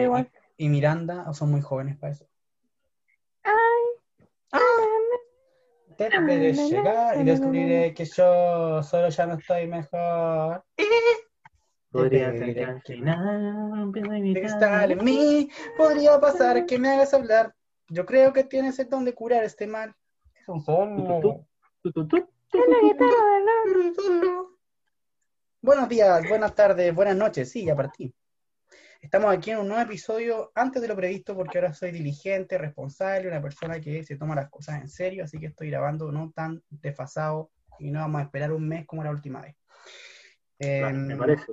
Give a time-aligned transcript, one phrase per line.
[0.00, 0.30] Eh, igual.
[0.56, 2.26] y, y Miranda o son muy jóvenes para eso.
[3.42, 4.60] Ay.
[5.96, 10.64] Te veré llegar y descubriré que yo solo ya no estoy mejor.
[11.90, 16.88] Podría Te ser que pediré al final De que en mí podría pasar que me
[16.90, 17.54] hagas hablar.
[17.88, 19.94] Yo creo que tienes el don de curar este mal.
[20.40, 21.44] Es un solo.
[25.62, 27.50] Buenos días, buenas tardes, buenas noches.
[27.50, 28.14] Sí, ya partí.
[29.00, 33.28] Estamos aquí en un nuevo episodio antes de lo previsto porque ahora soy diligente, responsable,
[33.28, 36.62] una persona que se toma las cosas en serio, así que estoy grabando no tan
[36.68, 39.56] desfasado y no vamos a esperar un mes como la última vez.
[40.58, 41.46] Claro, Em, me parece.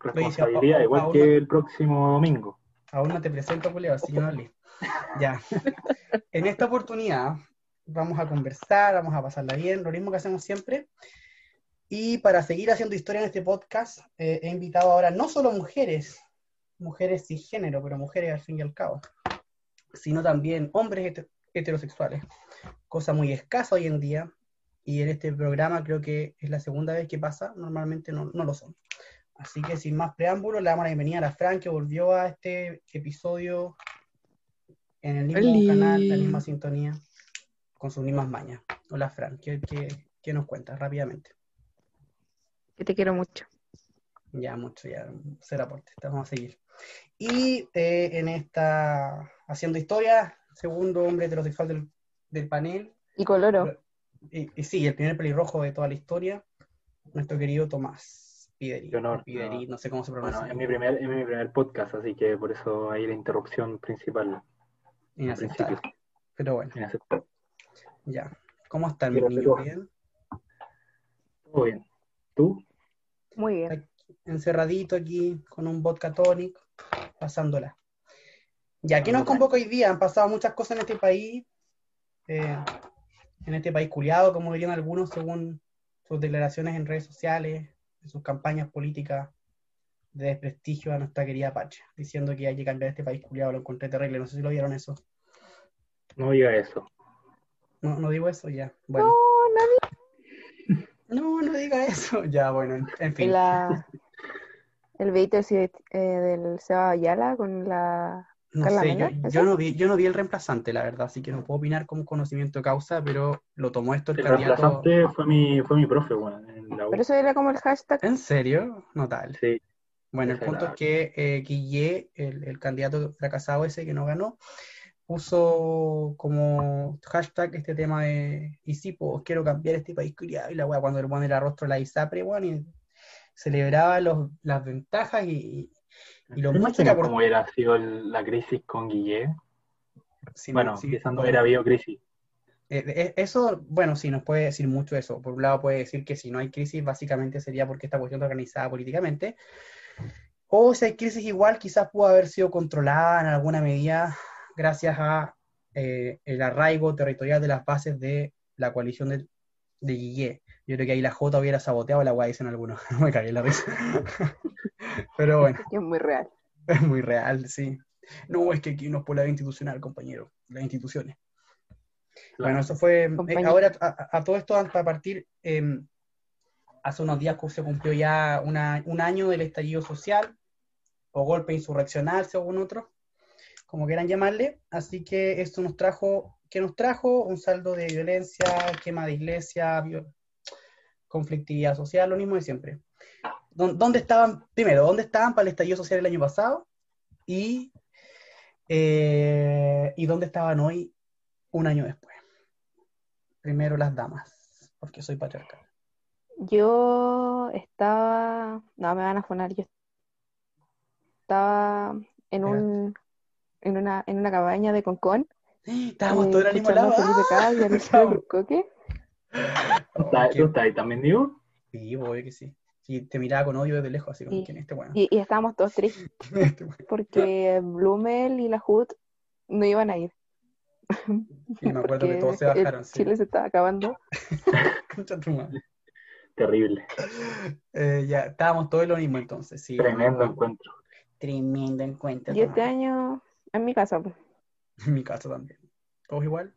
[0.00, 2.58] Responsabilidad, igual que el próximo domingo.
[2.92, 4.32] Aún no te presento, Julio, así que no.
[5.20, 5.40] Ya.
[6.32, 7.36] En esta oportunidad
[7.84, 10.88] vamos a conversar, vamos a pasarla bien, lo mismo que hacemos siempre.
[11.88, 16.20] Y para seguir haciendo historia en este podcast, eh, he invitado ahora no solo mujeres,
[16.78, 19.00] mujeres cisgénero, pero mujeres al fin y al cabo,
[19.92, 22.22] sino también hombres heter- heterosexuales,
[22.88, 24.32] cosa muy escasa hoy en día.
[24.84, 28.44] Y en este programa creo que es la segunda vez que pasa, normalmente no, no
[28.44, 28.74] lo son.
[29.34, 32.28] Así que sin más preámbulos, le damos la bienvenida a la Fran, que volvió a
[32.28, 33.76] este episodio
[35.02, 36.98] en el mismo canal, la misma sintonía,
[37.74, 38.62] con sus mismas mañas.
[38.90, 39.88] Hola Fran, ¿qué, qué,
[40.22, 41.32] qué nos cuentas rápidamente?
[42.76, 43.44] Que te quiero mucho.
[44.32, 45.06] Ya mucho, ya,
[45.40, 46.58] ser aporte, vamos a seguir.
[47.18, 51.88] Y eh, en esta, haciendo historia, segundo hombre heterosexual del,
[52.30, 53.80] del panel, Y coloro.
[54.30, 56.44] y, y sí, el primer pelirrojo de toda la historia,
[57.12, 59.72] nuestro querido Tomás Pideri, honor, Pideri, no.
[59.72, 60.40] no sé cómo se pronuncia.
[60.40, 63.78] Bueno, es mi, primer, es mi primer podcast, así que por eso hay la interrupción
[63.78, 64.42] principal
[65.16, 65.78] Inaceptable.
[66.34, 67.24] Pero bueno, Inaceptable.
[68.04, 68.36] ya.
[68.68, 69.30] ¿Cómo están niños?
[69.32, 69.56] hacerlo.
[69.62, 69.88] ¿Bien?
[71.52, 71.84] Todo bien.
[72.34, 72.64] ¿Tú?
[73.36, 73.72] Muy bien.
[73.72, 76.58] Aquí, encerradito aquí con un vodka tonic,
[77.18, 77.76] pasándola.
[78.82, 79.90] Ya, ¿qué nos convoca hoy día?
[79.90, 81.44] Han pasado muchas cosas en este país,
[82.28, 82.56] eh,
[83.44, 85.60] en este país culiado, como dirían algunos, según
[86.06, 87.68] sus declaraciones en redes sociales,
[88.02, 89.28] en sus campañas políticas
[90.12, 93.58] de desprestigio a nuestra querida Pacha, diciendo que hay que cambiar este país culiado, lo
[93.58, 94.94] encontré terrible, no sé si lo vieron eso.
[96.16, 96.90] No diga eso.
[97.80, 98.72] No, no digo eso, ya.
[98.86, 99.08] Bueno.
[99.08, 99.14] No,
[99.54, 100.88] nadie.
[101.08, 102.24] No, no diga eso.
[102.30, 103.32] Ya, bueno, en, en fin.
[103.32, 103.86] La,
[104.98, 108.28] el ese, eh, del Seba Ayala con la.
[108.52, 109.38] No Carla sé, yo, Mena, ¿ese?
[109.38, 111.84] yo no vi, yo no vi el reemplazante, la verdad, así que no puedo opinar
[111.86, 114.62] con conocimiento de causa, pero lo tomó esto el El candidato.
[114.62, 116.90] reemplazante fue mi, fue mi profe, bueno, en la U.
[116.90, 118.00] Pero eso era como el hashtag.
[118.02, 118.84] ¿En serio?
[118.94, 119.38] Notable.
[119.38, 119.60] Sí,
[120.12, 124.38] Bueno, el punto es que eh, Guille, el, el candidato fracasado ese que no ganó,
[125.06, 130.54] puso como hashtag este tema de y sí, pues quiero cambiar este país culiado", y
[130.54, 132.66] la weá cuando le pone el rostro la ISAPRE, weón, y
[133.38, 135.70] celebraba los, las ventajas y,
[136.34, 139.32] y lo ¿Te mucho que cómo hubiera sido el- la crisis con Guille?
[140.34, 141.30] Sí, Bueno, sí, empezando bueno.
[141.30, 142.00] era biocrisis.
[142.68, 145.22] Eh, eh, eso, bueno, sí, nos puede decir mucho eso.
[145.22, 148.18] Por un lado puede decir que si no hay crisis, básicamente sería porque esta cuestión
[148.18, 149.36] está organizada políticamente.
[150.48, 154.16] O si hay crisis igual, quizás pudo haber sido controlada en alguna medida
[154.56, 155.36] gracias a
[155.74, 159.26] eh, el arraigo territorial de las bases de la coalición de,
[159.80, 160.42] de.
[160.68, 162.78] Yo creo que ahí la J hubiera saboteado la guay, dicen algunos.
[163.00, 163.64] Me cagué en la risa.
[165.16, 166.28] Pero bueno, es muy real.
[166.66, 167.78] es muy real, sí.
[168.28, 170.30] No, es que aquí no es por la institucional, compañero.
[170.48, 171.16] Las instituciones.
[172.38, 173.04] Bueno, eso fue.
[173.04, 175.80] eh, ahora, a, a- a todo esto, para partir, eh,
[176.82, 180.36] hace unos días se cumplió ya una- un año del estallido social,
[181.12, 182.84] o golpe insurreccional, según otros,
[183.64, 184.60] como quieran llamarle.
[184.70, 187.24] Así que esto nos trajo, ¿qué nos trajo?
[187.24, 188.46] Un saldo de violencia,
[188.84, 190.12] quema de iglesia, viol-
[191.08, 192.80] conflictividad social, lo mismo de siempre.
[193.50, 196.66] ¿Dó- ¿Dónde estaban, primero, dónde estaban para el estallido social el año pasado?
[197.26, 197.72] Y,
[198.68, 200.94] eh, ¿y dónde estaban hoy
[201.50, 202.14] un año después?
[203.40, 205.60] Primero las damas, porque soy patriarcal.
[206.38, 208.62] Yo estaba.
[208.76, 209.52] No, me van a fonar.
[209.54, 209.64] Yo
[211.22, 211.96] estaba
[212.30, 212.94] en un.
[213.60, 215.26] En una, en una cabaña de Concón.
[215.64, 216.90] Estábamos eh, todos en el mismo lado.
[216.90, 217.26] a Felipe ¡Ah!
[217.28, 218.68] Cas y a Lucio Estábamos- Burcoque.
[219.30, 219.38] ¿Tú
[220.04, 221.40] estás, qué- tú estás ahí también, digo?
[221.70, 222.54] Sí, obvio que sí.
[222.82, 224.42] Sí, te miraba con odio desde lejos, así como.
[224.44, 224.92] ¿quién es este bueno?
[224.94, 228.86] Y, y estábamos todos tristes Este porque Blumel y la HUD
[229.48, 230.12] no iban a ir.
[231.60, 232.84] Y me acuerdo que todos se el bajaron.
[232.84, 232.92] sí.
[233.00, 233.98] Chile se estaba acabando.
[234.94, 235.62] Concha tu madre.
[236.34, 236.86] Terrible.
[237.74, 239.76] Eh, ya, estábamos todos en lo mismo entonces, sí.
[239.76, 240.72] Tremendo encuentro.
[241.18, 242.34] Tremendo encuentro.
[242.34, 243.20] Y este año,
[243.52, 244.00] en mi casa.
[244.00, 244.14] pues.
[244.86, 245.58] En mi casa también.
[246.08, 246.54] ¿Todos igual?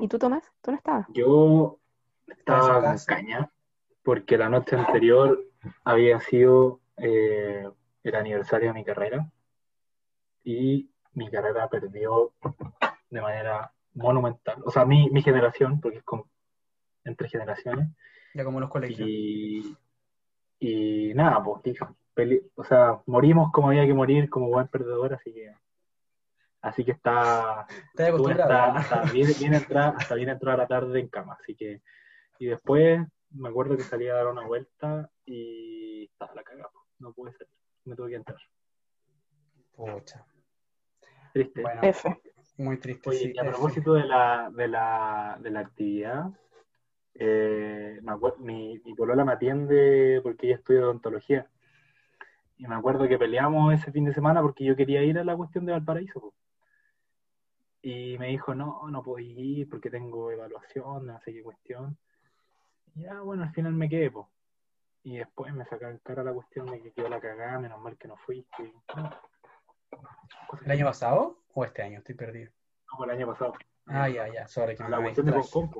[0.00, 0.44] ¿Y tú, Tomás?
[0.62, 1.06] ¿Tú no estabas?
[1.12, 1.78] Yo
[2.26, 3.50] Estaba con caña
[4.02, 5.44] porque la noche anterior
[5.84, 7.68] había sido eh,
[8.04, 9.30] el aniversario de mi carrera
[10.44, 12.32] y mi carrera perdió
[13.10, 14.62] de manera monumental.
[14.64, 16.26] O sea, mi, mi generación, porque es como
[17.04, 17.88] entre generaciones.
[18.34, 19.08] Ya como los colegios.
[19.08, 19.76] Y,
[20.60, 21.78] y nada, pues,
[22.56, 25.52] o sea, morimos como había que morir, como buen perdedor, así que
[26.60, 27.66] así que está,
[27.96, 28.76] acostumbrado.
[28.76, 31.82] hasta, hasta bien, bien entrada, hasta bien entrada la tarde en cama, así que
[32.38, 33.00] y después
[33.30, 37.32] me acuerdo que salí a dar una vuelta y estaba la cagada, pues, no pude
[37.32, 37.52] salir,
[37.84, 38.38] me tuve que entrar.
[39.74, 40.24] Pucha.
[41.32, 41.62] Triste.
[41.62, 42.20] Bueno, F.
[42.56, 43.10] muy triste.
[43.10, 43.52] Oye, sí, y a F.
[43.52, 46.30] propósito de la, de la, de la actividad,
[47.14, 51.48] eh, me acuer- mi, mi polola me atiende porque ella estudia odontología.
[52.56, 55.36] Y me acuerdo que peleamos ese fin de semana porque yo quería ir a la
[55.36, 56.34] cuestión de Valparaíso.
[57.82, 61.96] Y me dijo, no, no puedo ir porque tengo evaluación, no sé qué cuestión.
[62.94, 64.30] Y ya, bueno, al final me quedé, po.
[65.04, 68.08] Y después me sacaron cara la cuestión de que quedó la cagada, menos mal que
[68.08, 68.72] no fuiste.
[68.96, 69.10] No,
[70.64, 71.98] ¿El año pasado o este año?
[71.98, 72.50] Estoy perdido.
[72.98, 73.54] No, el año pasado.
[73.86, 74.46] Ah, ya, ya.
[74.48, 75.66] Sorry, que me La cuestión de distraje.
[75.66, 75.70] Concon,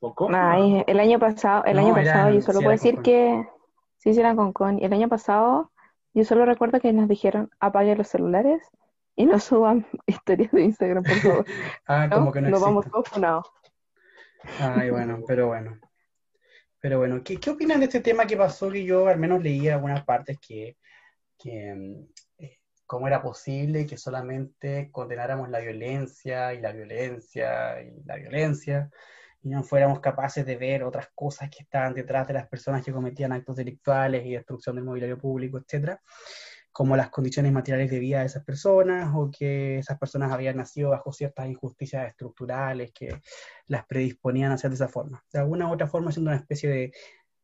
[0.00, 0.14] po.
[0.14, 2.94] Concon, Ay, el año pasado, el No, año eran- pasado yo solo sí, puedo decir
[2.94, 3.48] con que
[3.96, 4.78] sí, sí eran con con.
[4.78, 5.72] Y el año pasado
[6.14, 8.68] yo solo recuerdo que nos dijeron apaguen los celulares
[9.18, 11.44] y no suban historias de Instagram, por favor.
[11.86, 12.16] Ah, ¿No?
[12.16, 13.46] como que no Nos vamos todos funados.
[14.60, 15.78] Ay, bueno, pero bueno.
[16.80, 18.70] Pero bueno, ¿qué, qué opinan de este tema que pasó?
[18.70, 20.76] Que yo al menos leí algunas partes que,
[21.36, 28.00] que mm, eh, cómo era posible que solamente condenáramos la violencia y la violencia y
[28.04, 28.88] la violencia
[29.42, 32.92] y no fuéramos capaces de ver otras cosas que estaban detrás de las personas que
[32.92, 36.00] cometían actos delictuales y destrucción del mobiliario público, etcétera,
[36.72, 40.90] como las condiciones materiales de vida de esas personas o que esas personas habían nacido
[40.90, 43.20] bajo ciertas injusticias estructurales que
[43.66, 45.24] las predisponían a hacer de esa forma.
[45.32, 46.92] De alguna u otra forma, haciendo una especie de,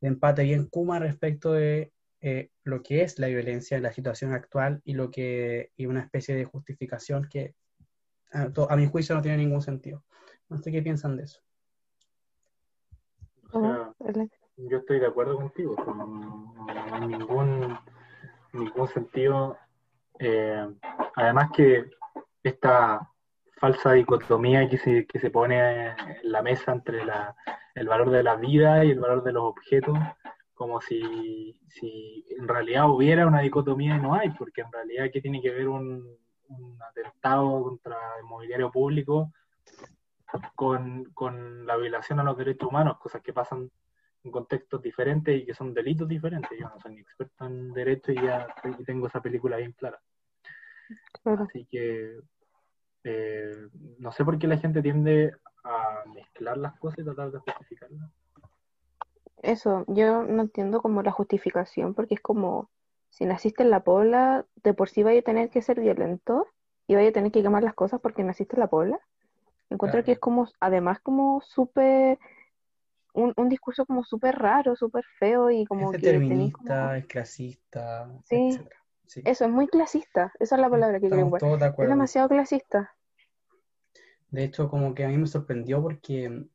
[0.00, 4.32] de empate bien Kuma respecto de eh, lo que es la violencia en la situación
[4.32, 7.54] actual y lo que y una especie de justificación que
[8.32, 10.04] a, mi juicio no tiene ningún sentido.
[10.48, 11.40] No sé qué piensan de eso.
[13.52, 14.30] O sea, Dale.
[14.56, 17.78] yo estoy de acuerdo contigo, no, no- no hay ningún,
[18.54, 19.56] ningún sentido.
[20.18, 20.66] eh,
[21.16, 21.90] además que
[22.42, 23.10] esta
[23.56, 27.34] falsa dicotomía que se, que se pone en la mesa entre la,
[27.74, 29.96] el valor de la vida y el valor de los objetos,
[30.54, 35.20] como si, si en realidad hubiera una dicotomía y no hay, porque en realidad ¿qué
[35.20, 36.04] tiene que ver un,
[36.48, 39.32] un atentado contra el mobiliario público
[40.54, 43.70] con, con la violación a los derechos humanos, cosas que pasan
[44.24, 46.58] en contextos diferentes y que son delitos diferentes.
[46.58, 48.46] Yo no soy ni experto en derecho y ya
[48.86, 50.00] tengo esa película bien clara.
[51.22, 51.44] Claro.
[51.44, 52.18] Así que
[53.04, 53.68] eh,
[53.98, 58.10] no sé por qué la gente tiende a mezclar las cosas y tratar de justificarlas.
[59.42, 62.70] Eso, yo no entiendo como la justificación, porque es como,
[63.10, 66.46] si naciste en la Pobla, de por sí vaya a tener que ser violento
[66.86, 68.98] y vaya a tener que quemar las cosas porque naciste en la Pobla.
[69.68, 70.04] Encuentro Claro.
[70.06, 72.18] que es como, además como súper,
[73.14, 77.06] un, un discurso como súper raro, súper feo y como es que determinista, como- es
[77.06, 78.48] clasista, Sí.
[78.50, 78.80] etcétera.
[79.06, 79.22] Sí.
[79.24, 82.28] Eso, es muy clasista, esa es la palabra que quiero Estamos todos de Es demasiado
[82.28, 82.94] clasista.
[84.30, 86.46] De hecho, como que a mí me sorprendió porque,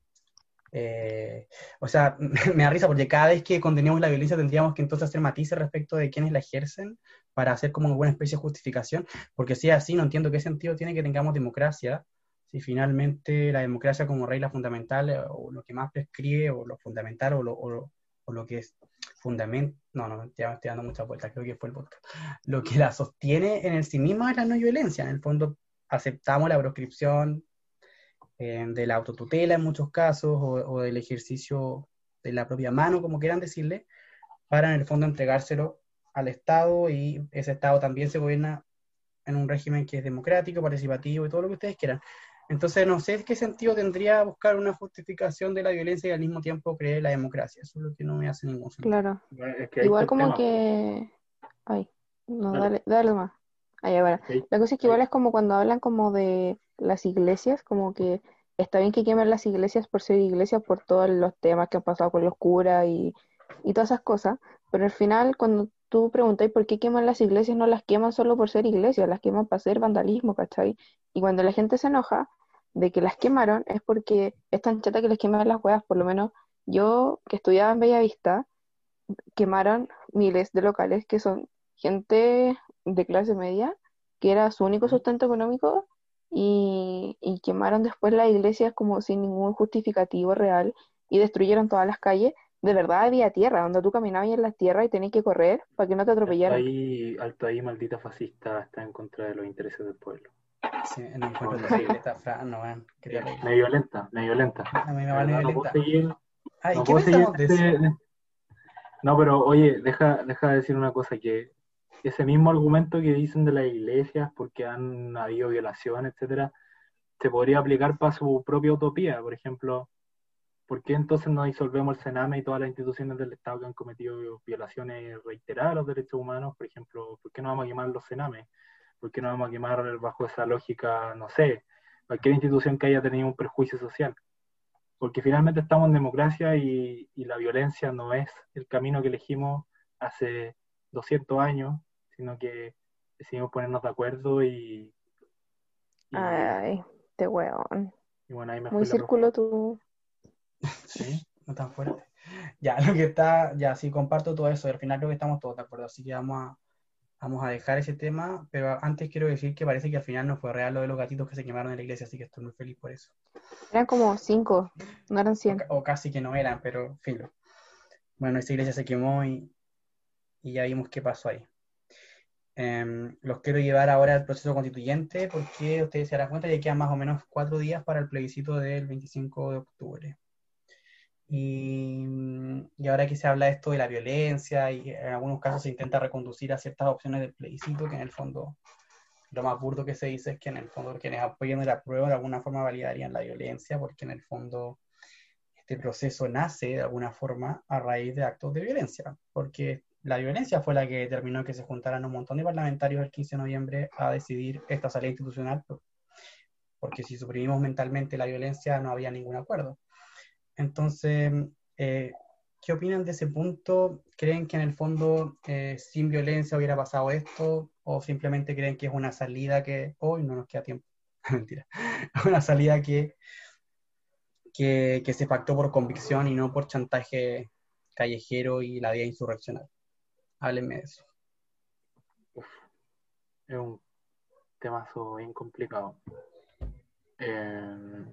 [0.71, 1.47] eh,
[1.79, 2.17] o sea,
[2.55, 5.57] me da risa porque cada vez que condenemos la violencia tendríamos que entonces hacer matices
[5.57, 6.99] respecto de quienes la ejercen
[7.33, 10.75] para hacer como una especie de justificación, porque si es así, no entiendo qué sentido
[10.75, 12.03] tiene que tengamos democracia,
[12.51, 16.77] si finalmente la democracia como regla fundamental eh, o lo que más prescribe o lo
[16.77, 17.91] fundamental o lo, o lo-
[18.47, 18.75] que es
[19.19, 22.05] fundamento, no, no, ya me estoy dando muchas vueltas, creo que fue el podcast,
[22.45, 25.57] lo que la sostiene en el sí misma es la no violencia, en el fondo
[25.89, 27.43] aceptamos la proscripción
[28.37, 31.89] eh, de la autotutela en muchos casos o, o del ejercicio
[32.23, 33.87] de la propia mano, como quieran decirle,
[34.47, 35.81] para en el fondo entregárselo
[36.13, 38.63] al Estado y ese Estado también se gobierna
[39.25, 41.99] en un régimen que es democrático, participativo y todo lo que ustedes quieran.
[42.49, 46.41] Entonces, no sé qué sentido tendría buscar una justificación de la violencia y al mismo
[46.41, 47.61] tiempo creer en la democracia.
[47.61, 48.91] Eso es lo que no me hace ningún sentido.
[48.91, 49.21] Claro.
[49.59, 50.35] Es que ahí Igual como tema.
[50.35, 51.13] que...
[51.65, 51.87] Ay,
[52.27, 52.81] no, Dale.
[52.85, 53.31] dale, más.
[53.83, 54.19] Ahí, ahora.
[54.27, 57.93] Ahí- La cosa es que igual es como cuando hablan como de las iglesias, como
[57.93, 58.21] que
[58.57, 61.83] está bien que quemen las iglesias por ser iglesias, por todos los temas que han
[61.83, 63.13] pasado con los curas y,
[63.63, 64.39] y todas esas cosas,
[64.71, 68.35] pero al final cuando tú preguntas por qué queman las iglesias, no las queman solo
[68.35, 70.75] por ser iglesias, las queman para hacer vandalismo, ¿cachai?
[71.13, 72.27] Y cuando la gente se enoja
[72.79, 75.97] de que las quemaron es porque es tan chata que les queman las huevas, por
[75.97, 76.31] lo menos
[76.65, 78.47] yo que estudiaba en Bellavista,
[79.35, 83.75] quemaron miles de locales que son gente de clase media,
[84.19, 85.87] que era su único sustento económico,
[86.31, 90.73] y, y quemaron después las iglesias como sin ningún justificativo real,
[91.09, 94.85] y destruyeron todas las calles, de verdad había tierra, donde tú caminabas en la tierra
[94.85, 96.53] y tenías que correr para que no te Alto atropellaran.
[96.53, 100.31] ahí, alto ahí, maldita fascista, está en contra de los intereses del pueblo.
[100.85, 101.59] Sí, no encuentro
[102.45, 102.63] no,
[103.01, 103.39] terrible.
[103.43, 104.63] Me violenta, me violenta.
[104.73, 105.71] A mí me no puedo violenta.
[105.71, 106.15] seguir,
[106.61, 107.53] Ay, no ¿qué puedo seguir de eso?
[107.53, 107.95] este-
[109.03, 111.51] No, pero oye, deja, deja de decir una cosa, que
[112.03, 116.51] ese mismo argumento que dicen de las iglesias, porque han habido violaciones, etcétera,
[117.21, 119.21] se podría aplicar para su propia utopía.
[119.21, 119.89] Por ejemplo,
[120.65, 123.73] ¿por qué entonces no disolvemos el Sename y todas las instituciones del Estado que han
[123.73, 126.55] cometido violaciones reiteradas a los derechos humanos?
[126.57, 128.47] Por ejemplo, ¿por qué no vamos a quemar los Senames?
[128.99, 131.63] ¿Por qué no vamos a quemar bajo esa lógica, no sé,
[132.07, 134.15] cualquier institución que haya tenido un perjuicio social?
[134.97, 139.65] Porque finalmente estamos en democracia y, y la violencia no es el camino que elegimos
[139.99, 140.55] hace
[140.91, 141.79] 200 años,
[142.15, 142.75] sino que
[143.17, 144.93] decidimos ponernos de acuerdo y,
[146.11, 147.93] y, Ay, este weón.
[148.27, 149.79] y bueno, ahí me Muy círculo tú.
[150.85, 151.25] ¿Sí?
[151.45, 152.03] No tan fuerte.
[152.59, 155.39] Ya, lo que está, ya sí comparto todo eso, y al final creo que estamos
[155.39, 156.57] todos de acuerdo, así que vamos a,
[157.21, 160.37] vamos a dejar ese tema, pero antes quiero decir que parece que al final no
[160.37, 162.43] fue real lo de los gatitos que se quemaron en la iglesia, así que estoy
[162.43, 163.09] muy feliz por eso.
[163.71, 164.71] Eran como cinco,
[165.09, 165.57] no eran O, cien.
[165.57, 167.31] ca- o casi que no eran, pero filo.
[168.17, 169.51] Bueno, esa iglesia se quemó y,
[170.43, 171.45] y ya vimos qué pasó ahí.
[172.55, 176.77] Em, los quiero llevar ahora al proceso constituyente porque ustedes se darán cuenta que quedan
[176.77, 180.17] más o menos cuatro días para el plebiscito del 25 de octubre.
[181.29, 182.05] Y,
[182.77, 185.69] y ahora que se habla de esto de la violencia y en algunos casos se
[185.69, 188.57] intenta reconducir a ciertas opciones del plebiscito, que en el fondo
[189.31, 192.07] lo más burdo que se dice es que en el fondo quienes apoyan la prueba
[192.07, 194.79] de alguna forma validarían la violencia, porque en el fondo
[195.55, 200.61] este proceso nace de alguna forma a raíz de actos de violencia, porque la violencia
[200.61, 203.89] fue la que determinó que se juntaran un montón de parlamentarios el 15 de noviembre
[203.97, 205.63] a decidir esta salida institucional,
[206.79, 209.77] porque si suprimimos mentalmente la violencia no había ningún acuerdo.
[210.59, 211.31] Entonces,
[211.77, 212.11] eh,
[212.61, 214.03] ¿qué opinan de ese punto?
[214.17, 217.71] ¿Creen que en el fondo eh, sin violencia hubiera pasado esto?
[217.83, 220.85] ¿O simplemente creen que es una salida que hoy no nos queda tiempo?
[221.31, 221.65] Mentira.
[222.25, 223.15] Una salida que,
[224.53, 227.49] que, se pactó por convicción y no por chantaje
[227.95, 229.69] callejero y la vía insurreccional.
[230.41, 231.05] Háblenme de eso.
[233.47, 233.79] Es un
[234.59, 235.95] temazo bien complicado.
[237.17, 238.05] Eh,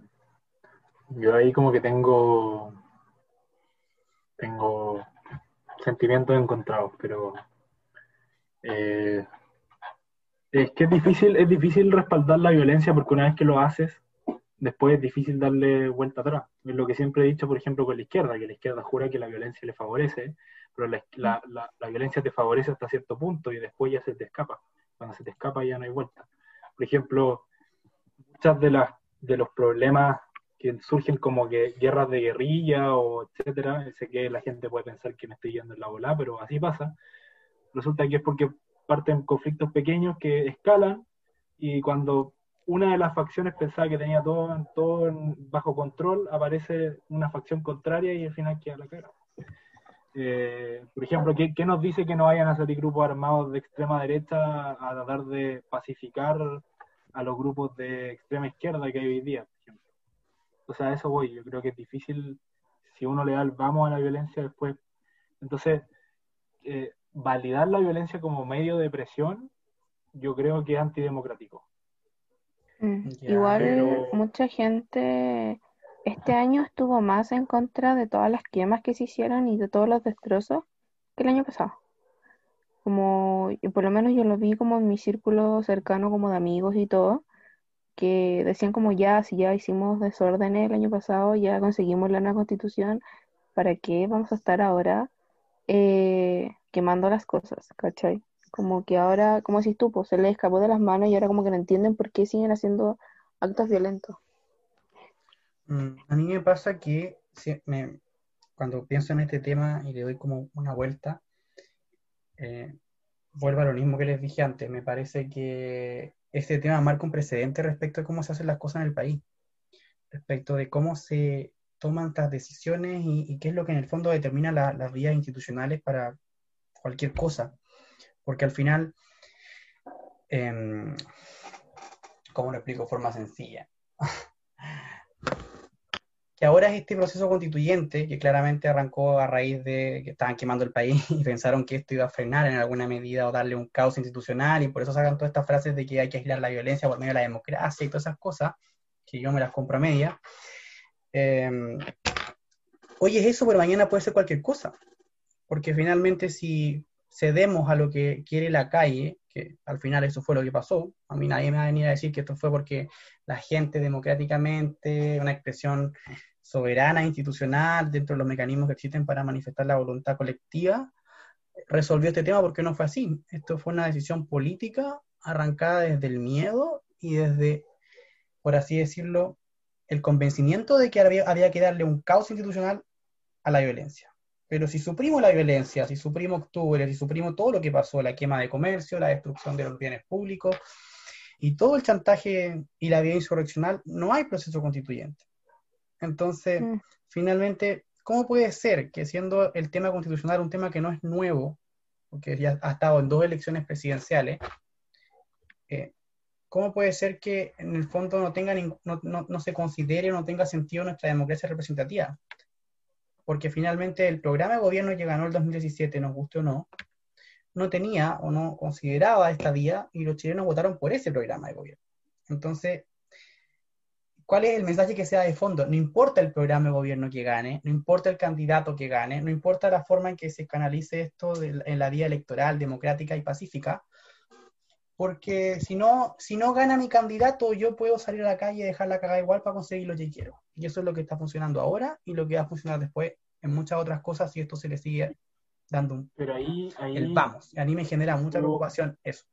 [1.10, 2.72] yo ahí como que tengo
[4.36, 5.04] tengo
[5.82, 7.34] sentimientos encontrados, pero
[8.62, 9.26] eh,
[10.52, 14.00] es que es difícil, es difícil respaldar la violencia porque una vez que lo haces,
[14.58, 16.44] después es difícil darle vuelta atrás.
[16.64, 19.08] Es lo que siempre he dicho, por ejemplo, con la izquierda, que la izquierda jura
[19.08, 20.34] que la violencia le favorece,
[20.74, 24.14] pero la, la, la, la violencia te favorece hasta cierto punto y después ya se
[24.14, 24.60] te escapa.
[24.98, 26.26] Cuando se te escapa ya no hay vuelta.
[26.74, 27.44] Por ejemplo,
[28.32, 30.20] muchas de las de los problemas
[30.82, 35.28] surgen como que guerras de guerrilla o etcétera, sé que la gente puede pensar que
[35.28, 36.96] me estoy yendo en la bola, pero así pasa.
[37.74, 38.50] Resulta que es porque
[38.86, 41.04] parten conflictos pequeños que escalan
[41.58, 42.32] y cuando
[42.66, 45.12] una de las facciones pensaba que tenía todo, todo
[45.50, 49.10] bajo control, aparece una facción contraria y al final queda la cara.
[50.14, 53.58] Eh, por ejemplo, ¿qué, ¿qué, nos dice que no vayan a salir grupos armados de
[53.58, 56.38] extrema derecha a tratar de pacificar
[57.12, 59.46] a los grupos de extrema izquierda que hay hoy día?
[60.66, 61.32] O sea, a eso voy.
[61.32, 62.38] Yo creo que es difícil
[62.98, 64.76] si uno le da el vamos a la violencia después.
[65.40, 65.82] Entonces,
[66.64, 69.50] eh, validar la violencia como medio de presión,
[70.12, 71.64] yo creo que es antidemocrático.
[72.80, 73.08] Mm.
[73.20, 74.08] Ya, Igual pero...
[74.12, 75.60] mucha gente
[76.04, 79.68] este año estuvo más en contra de todas las quemas que se hicieron y de
[79.68, 80.64] todos los destrozos
[81.16, 81.72] que el año pasado.
[82.84, 86.36] Como, y por lo menos yo lo vi como en mi círculo cercano como de
[86.36, 87.24] amigos y todo,
[87.96, 92.36] que decían como ya, si ya hicimos desórdenes el año pasado, ya conseguimos la nueva
[92.36, 93.00] constitución,
[93.54, 95.10] ¿para qué vamos a estar ahora
[95.66, 97.68] eh, quemando las cosas?
[97.76, 98.22] ¿Cachai?
[98.50, 101.26] Como que ahora, como si tú, pues se les escapó de las manos y ahora
[101.26, 102.98] como que no entienden por qué siguen haciendo
[103.40, 104.16] actos violentos.
[105.66, 107.18] Mm, a mí me pasa que
[108.54, 111.22] cuando pienso en este tema y le doy como una vuelta,
[112.36, 112.74] eh,
[113.32, 114.68] vuelvo a lo mismo que les dije antes.
[114.68, 118.82] Me parece que este tema marca un precedente respecto de cómo se hacen las cosas
[118.82, 119.22] en el país,
[120.10, 123.88] respecto de cómo se toman estas decisiones y, y qué es lo que en el
[123.88, 126.16] fondo determina la, las vías institucionales para
[126.82, 127.54] cualquier cosa.
[128.22, 128.94] Porque al final,
[130.28, 130.94] eh,
[132.32, 133.68] ¿cómo lo explico de forma sencilla?
[136.36, 140.64] Que ahora es este proceso constituyente que claramente arrancó a raíz de que estaban quemando
[140.64, 143.68] el país y pensaron que esto iba a frenar en alguna medida o darle un
[143.68, 146.50] caos institucional y por eso sacan todas estas frases de que hay que aislar la
[146.50, 148.52] violencia por medio de la democracia y todas esas cosas,
[149.06, 150.20] que yo me las compro a media.
[152.98, 154.74] Hoy es eso, pero mañana puede ser cualquier cosa.
[155.46, 160.34] Porque finalmente si cedemos a lo que quiere la calle, que al final eso fue
[160.34, 162.50] lo que pasó, a mí nadie me va a venir a decir que esto fue
[162.50, 162.88] porque
[163.26, 165.92] la gente democráticamente, una expresión
[166.40, 170.92] soberana, institucional, dentro de los mecanismos que existen para manifestar la voluntad colectiva,
[171.68, 173.20] resolvió este tema porque no fue así.
[173.30, 177.64] Esto fue una decisión política arrancada desde el miedo y desde,
[178.42, 179.38] por así decirlo,
[179.88, 182.84] el convencimiento de que había, que darle un caos institucional
[183.42, 184.12] a la violencia.
[184.48, 188.14] Pero si suprimo la violencia, si suprimo octubre, si suprimo todo lo que pasó, la
[188.14, 190.56] quema de comercio, la destrucción de los bienes públicos
[191.38, 195.24] y todo el chantaje y la vía insurreccional, no hay proceso constituyente.
[196.00, 196.80] Entonces, mm.
[197.08, 201.58] finalmente, ¿cómo puede ser que siendo el tema constitucional un tema que no es nuevo,
[202.08, 204.38] porque ya ha estado en dos elecciones presidenciales,
[205.68, 205.92] eh,
[206.48, 210.46] ¿cómo puede ser que en el fondo no, tenga no, se considere o no tenga
[210.46, 212.18] sentido nuestra democracia representativa?
[213.26, 216.68] Porque finalmente el programa de gobierno que ganó el 2017, nos guste o no,
[217.52, 221.54] no tenía o no consideraba esta vía y los chilenos votaron por ese programa de
[221.54, 221.82] gobierno.
[222.28, 222.84] Entonces,
[224.24, 225.66] ¿cuál es el mensaje que sea de fondo?
[225.66, 229.30] No importa el programa de gobierno que gane, no importa el candidato que gane, no
[229.30, 233.84] importa la forma en que se canalice esto en la vía electoral, democrática y pacífica,
[234.96, 238.62] porque si no, si no gana mi candidato, yo puedo salir a la calle y
[238.62, 240.40] dejar la cagada igual para conseguir lo que quiero.
[240.54, 243.12] Y eso es lo que está funcionando ahora y lo que va a funcionar después
[243.42, 245.16] en muchas otras cosas si esto se le sigue
[245.70, 247.52] dando un, Pero ahí, ahí el vamos.
[247.52, 249.26] Y a mí me genera mucha preocupación eso.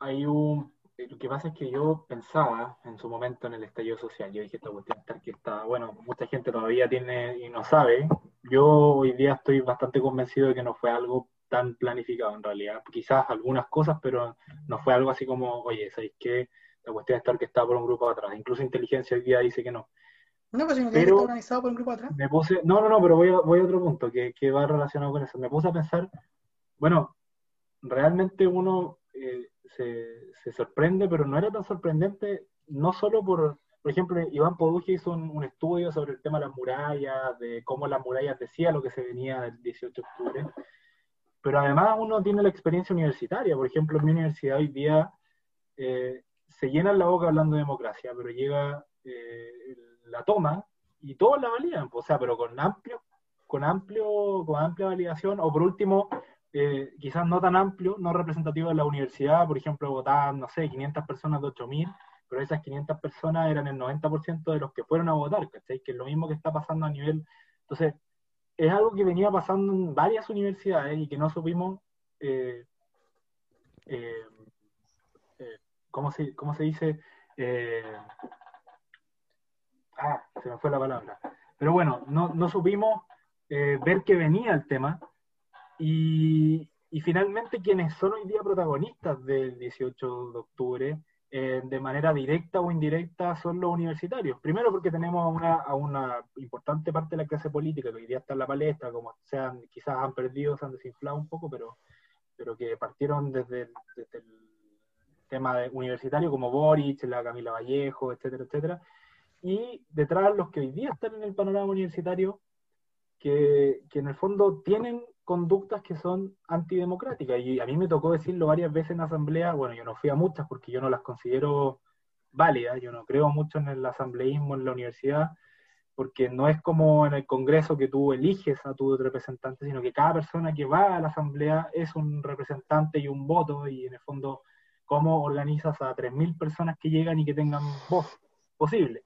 [0.00, 3.62] Hay un, eh, lo que pasa es que yo pensaba en su momento en el
[3.62, 7.62] estallido social, yo dije, esta cuestión que está, bueno, mucha gente todavía tiene y no
[7.62, 8.08] sabe.
[8.50, 12.82] Yo hoy día estoy bastante convencido de que no fue algo tan planificado en realidad.
[12.90, 16.48] Quizás algunas cosas, pero no fue algo así como, oye, ¿sabéis qué?
[16.82, 18.32] La cuestión que está por un grupo atrás.
[18.34, 19.90] Incluso inteligencia hoy día dice que no.
[20.50, 22.10] No, pues si no pero organizado por un grupo atrás.
[22.16, 24.66] Me puse, no, no, no, pero voy a, voy a otro punto que, que, va
[24.66, 25.36] relacionado con eso.
[25.36, 26.08] Me puse a pensar,
[26.78, 27.16] bueno,
[27.82, 33.92] realmente uno eh, se, se, sorprende, pero no era tan sorprendente, no solo por, por
[33.92, 37.86] ejemplo, Iván Poduje hizo un, un, estudio sobre el tema de las murallas, de cómo
[37.86, 40.46] las murallas decía lo que se venía del 18 de octubre,
[41.42, 43.56] pero además uno tiene la experiencia universitaria.
[43.56, 45.12] Por ejemplo, en mi universidad hoy día
[45.76, 49.76] eh, se llena la boca hablando de democracia, pero llega eh,
[50.06, 50.64] la toma
[51.00, 53.02] y todos la validan, o sea, pero con amplio,
[53.46, 56.08] con amplio, con amplia validación, o por último,
[56.52, 60.68] eh, quizás no tan amplio, no representativo de la universidad, por ejemplo, votaban, no sé,
[60.70, 61.96] 500 personas de 8.000,
[62.28, 65.80] pero esas 500 personas eran el 90% de los que fueron a votar, ¿cachai?
[65.80, 67.26] Que es lo mismo que está pasando a nivel...
[67.62, 67.94] Entonces,
[68.56, 71.80] es algo que venía pasando en varias universidades y que no supimos,
[72.20, 72.64] eh,
[73.86, 74.26] eh,
[75.38, 75.58] eh,
[75.90, 77.00] ¿cómo, se, ¿cómo, se, dice?
[79.98, 81.18] ah, se me fue la palabra.
[81.58, 83.02] Pero bueno, no, no supimos
[83.48, 84.98] ver que venía el tema
[85.78, 90.98] y, y finalmente quienes son hoy día protagonistas del 18 de octubre
[91.34, 94.38] eh, de manera directa o indirecta son los universitarios.
[94.42, 98.34] Primero porque tenemos a una, importante parte de la clase política que hoy día está
[98.34, 101.78] en la palestra, como sean, quizás han perdido, se han desinflado un poco, pero,
[102.36, 103.62] pero que partieron desde,
[103.96, 104.24] el
[105.26, 108.82] tema universitario, como Boric, la Camila Vallejo, etcétera, etcétera.
[109.40, 112.40] Y detrás los que hoy día están en el panorama universitario,
[113.18, 117.38] que, que en el fondo tienen conductas que son antidemocráticas.
[117.40, 120.14] Y a mí me tocó decirlo varias veces en asamblea, bueno, yo no fui a
[120.14, 121.80] muchas porque yo no las considero
[122.32, 125.30] válidas, yo no creo mucho en el asambleísmo en la universidad,
[125.94, 129.92] porque no es como en el Congreso que tú eliges a tu representante, sino que
[129.92, 133.94] cada persona que va a la asamblea es un representante y un voto, y en
[133.94, 134.42] el fondo,
[134.86, 138.18] ¿cómo organizas a 3.000 personas que llegan y que tengan voz
[138.56, 139.04] posible?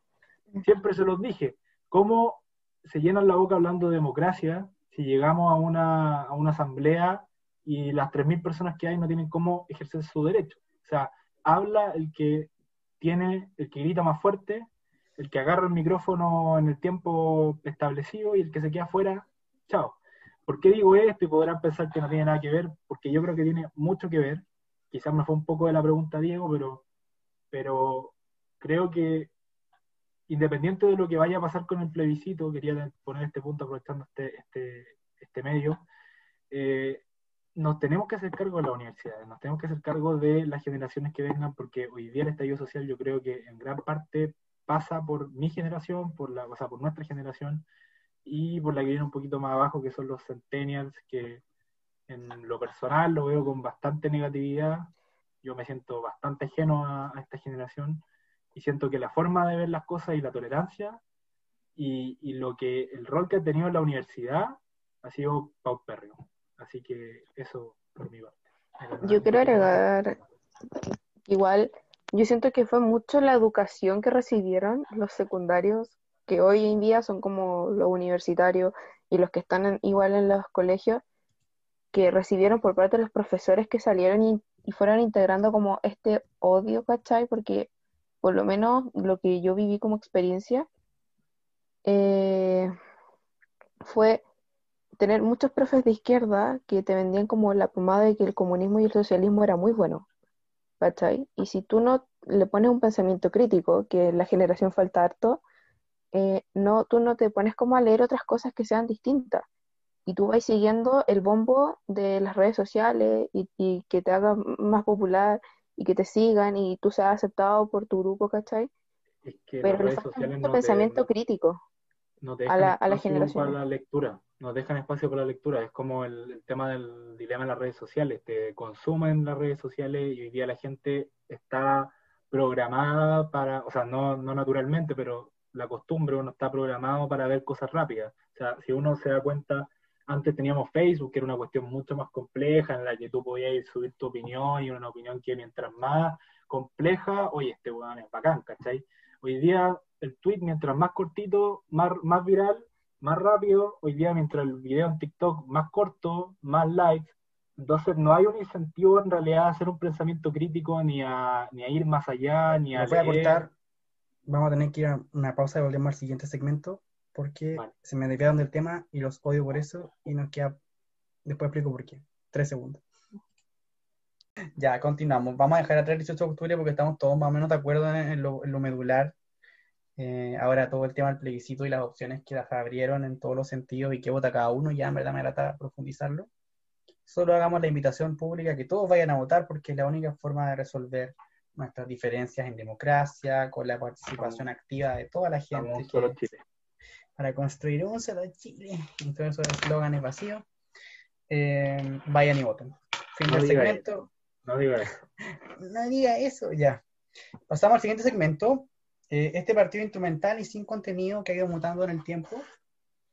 [0.64, 1.56] Siempre se los dije,
[1.88, 2.36] ¿cómo
[2.84, 7.22] se llenan la boca hablando de democracia si llegamos a una, a una asamblea
[7.66, 10.58] y las 3.000 personas que hay no tienen cómo ejercer su derecho.
[10.82, 11.10] O sea,
[11.44, 12.48] habla el que
[12.98, 14.66] tiene, el que grita más fuerte,
[15.18, 19.26] el que agarra el micrófono en el tiempo establecido y el que se queda afuera,
[19.68, 19.94] chao.
[20.46, 21.26] ¿Por qué digo esto?
[21.26, 24.08] Y podrán pensar que no tiene nada que ver, porque yo creo que tiene mucho
[24.08, 24.44] que ver.
[24.90, 26.84] Quizás me fue un poco de la pregunta, Diego, pero,
[27.50, 28.12] pero
[28.58, 29.28] creo que
[30.28, 34.04] independiente de lo que vaya a pasar con el plebiscito, quería poner este punto aprovechando
[34.04, 34.86] este, este,
[35.20, 35.86] este medio,
[36.50, 37.02] eh,
[37.54, 40.62] nos tenemos que hacer cargo de las universidades, nos tenemos que hacer cargo de las
[40.62, 44.34] generaciones que vengan, porque hoy día el estallido social yo creo que en gran parte
[44.66, 47.64] pasa por mi generación, por la, o sea, por nuestra generación,
[48.24, 51.42] y por la que viene un poquito más abajo, que son los centennials, que
[52.08, 54.80] en lo personal lo veo con bastante negatividad.
[55.42, 58.02] Yo me siento bastante ajeno a esta generación
[58.56, 60.98] y siento que la forma de ver las cosas y la tolerancia
[61.74, 64.46] y, y lo que el rol que ha tenido en la universidad
[65.02, 66.26] ha sido paupérrimo.
[66.56, 68.38] Así que eso por mi parte.
[69.08, 70.18] Yo quiero agregar,
[71.26, 71.70] igual,
[72.12, 75.90] yo siento que fue mucho la educación que recibieron los secundarios,
[76.24, 78.72] que hoy en día son como los universitarios
[79.10, 81.02] y los que están en- igual en los colegios,
[81.92, 86.22] que recibieron por parte de los profesores que salieron y, y fueron integrando como este
[86.38, 87.26] odio, ¿cachai?
[87.26, 87.68] Porque
[88.26, 90.66] por lo menos lo que yo viví como experiencia
[91.84, 92.68] eh,
[93.78, 94.24] fue
[94.98, 98.80] tener muchos profes de izquierda que te vendían como la pomada de que el comunismo
[98.80, 100.08] y el socialismo era muy bueno,
[100.80, 101.28] ¿cachai?
[101.36, 105.40] Y si tú no le pones un pensamiento crítico, que la generación falta harto,
[106.10, 109.42] eh, no, tú no te pones como a leer otras cosas que sean distintas.
[110.04, 114.34] Y tú vas siguiendo el bombo de las redes sociales y, y que te haga
[114.58, 115.40] más popular
[115.76, 118.68] y que te sigan y tú seas aceptado por tu grupo, ¿cachai?
[119.22, 121.62] Es que Pero le falta mucho no te, pensamiento no- crítico.
[122.22, 123.46] no te a la- a la generación.
[123.46, 125.62] para la lectura, no dejan espacio para la lectura.
[125.62, 128.22] Es como el, el tema del dilema en las redes sociales.
[128.24, 131.92] Te consumen las redes sociales y hoy día la gente está
[132.28, 137.44] programada para, o sea, no, no naturalmente, pero la costumbre, uno está programado para ver
[137.44, 138.12] cosas rápidas.
[138.34, 139.68] O sea, si uno se da cuenta,
[140.06, 143.66] antes teníamos Facebook, que era una cuestión mucho más compleja, en la que tú podías
[143.66, 146.16] subir tu opinión y una opinión que mientras más
[146.46, 148.84] compleja, oye, este weón es bacán, ¿cachai?
[149.20, 152.56] Hoy día el tweet, mientras más cortito, más, más viral,
[153.00, 153.78] más rápido.
[153.80, 157.10] Hoy día, mientras el video en TikTok más corto, más likes.
[157.56, 161.64] Entonces, no hay un incentivo en realidad a hacer un pensamiento crítico, ni a, ni
[161.64, 163.50] a ir más allá, ni a voy a cortar.
[164.24, 166.82] Vamos a tener que ir a una pausa y volvemos al siguiente segmento
[167.16, 167.72] porque Vale.
[167.82, 170.54] se me desviaron del tema y los odio por eso y nos queda...
[171.24, 171.98] Después explico por qué.
[172.30, 172.82] Tres segundos.
[174.54, 175.34] Ya, continuamos.
[175.36, 177.54] Vamos a dejar atrás el 18 de octubre porque estamos todos más o menos de
[177.54, 179.14] acuerdo en, en lo, en lo medular.
[179.96, 183.34] Eh, ahora todo el tema del plebiscito y las opciones que las abrieron en todos
[183.34, 186.28] los sentidos y qué vota cada uno, ya en verdad me trata profundizarlo.
[187.02, 190.50] Solo hagamos la invitación pública que todos vayan a votar porque es la única forma
[190.50, 191.14] de resolver
[191.54, 196.38] nuestras diferencias en democracia, con la participación activa de toda la gente que- Chile.
[197.16, 198.78] Para construir un solo Chile.
[199.00, 200.42] Entonces esos eslóganes vacíos.
[201.28, 202.74] Eh, vayan y voten.
[203.16, 204.12] Fin No del segmento.
[204.44, 204.96] No diga eso.
[205.60, 206.84] No diga eso, ya.
[207.48, 208.68] Pasamos al siguiente segmento.
[209.08, 212.42] Eh, este partido instrumental y sin contenido que ha ido mutando en el tiempo,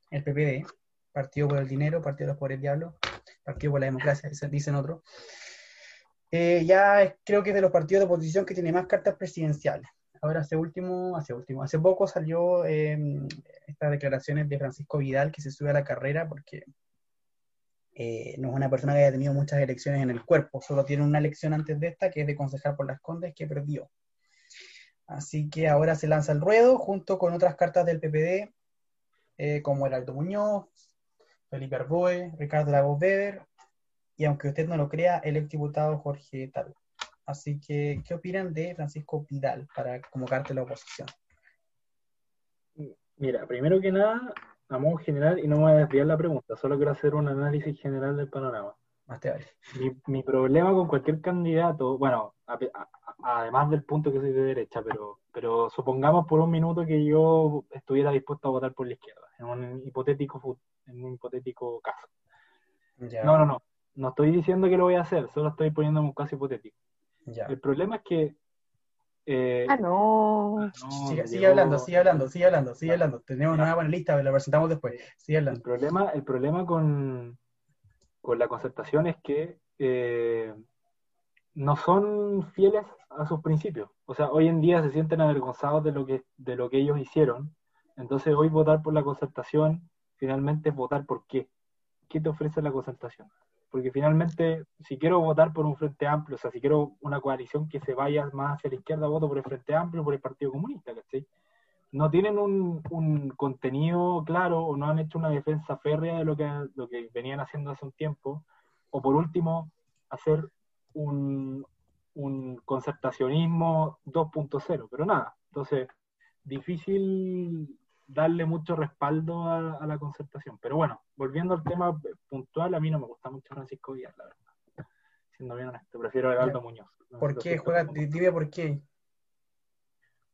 [0.09, 0.67] el PPD,
[1.11, 2.95] Partido por el Dinero, Partido de los Pobres Diablos,
[3.43, 5.01] Partido por la Democracia, dicen, otros.
[6.31, 9.87] Eh, ya creo que es de los partidos de oposición que tiene más cartas presidenciales.
[10.23, 12.97] Ahora, hace último, hace último, hace poco salió eh,
[13.67, 16.63] estas declaraciones de Francisco Vidal que se sube a la carrera porque
[17.91, 21.03] eh, no es una persona que haya tenido muchas elecciones en el cuerpo, solo tiene
[21.03, 23.91] una elección antes de esta, que es de concejal por las Condes, que perdió.
[25.07, 28.53] Así que ahora se lanza el ruedo junto con otras cartas del PPD,
[29.39, 30.67] eh, como Heraldo Muñoz,
[31.49, 33.41] Felipe Arboe, Ricardo Lagos Weber,
[34.15, 36.73] y aunque usted no lo crea, el exdiputado Jorge Tal.
[37.25, 41.07] Así que, ¿qué opinan de Francisco Vidal para como carta de la oposición?
[43.17, 44.33] Mira, primero que nada,
[44.69, 47.27] a modo general, y no me voy a desviar la pregunta, solo quiero hacer un
[47.27, 48.75] análisis general del panorama.
[49.05, 49.45] Más te vale.
[49.79, 52.89] Mi, mi problema con cualquier candidato, bueno, a- a-
[53.23, 57.05] a- además del punto que soy de derecha, pero, pero supongamos por un minuto que
[57.05, 62.07] yo estuviera dispuesto a votar por la izquierda, en un hipotético, en un hipotético caso.
[62.97, 63.61] Ya, No, no, no,
[63.95, 66.77] no estoy diciendo que lo voy a hacer, solo estoy poniéndome un caso hipotético.
[67.25, 67.45] Ya.
[67.45, 68.35] El problema es que...
[69.25, 70.59] eh, Ah, no.
[70.59, 73.19] no, Sigue, hablando, sigue hablando, sigue hablando, sigue hablando.
[73.21, 75.01] Tenemos una panelista, la presentamos después.
[75.17, 77.37] Sigue El problema, el problema con,
[78.21, 80.53] con la concertación es que eh,
[81.55, 83.89] no son fieles a sus principios.
[84.05, 86.99] O sea, hoy en día se sienten avergonzados de lo que, de lo que ellos
[86.99, 87.55] hicieron.
[87.95, 91.47] Entonces, hoy votar por la concertación finalmente es votar por qué.
[92.09, 93.29] ¿Qué te ofrece la concertación?
[93.73, 97.67] Porque finalmente, si quiero votar por un Frente Amplio, o sea, si quiero una coalición
[97.67, 100.51] que se vaya más hacia la izquierda, voto por el Frente Amplio, por el Partido
[100.51, 101.25] Comunista, ¿cachai?
[101.91, 106.37] no tienen un, un contenido claro o no han hecho una defensa férrea de lo
[106.37, 108.45] que, lo que venían haciendo hace un tiempo,
[108.91, 109.71] o por último,
[110.11, 110.47] hacer
[110.93, 111.65] un,
[112.13, 115.87] un concertacionismo 2.0, pero nada, entonces,
[116.43, 117.75] difícil
[118.07, 120.57] darle mucho respaldo a, a la concertación.
[120.59, 124.25] Pero bueno, volviendo al tema puntual, a mí no me gusta mucho Francisco Villar, la
[124.25, 124.87] verdad.
[125.35, 126.87] Siendo bien honesto, prefiero a Heraldo Muñoz.
[127.19, 127.57] ¿Por qué?
[127.57, 128.81] Juega, dime por qué.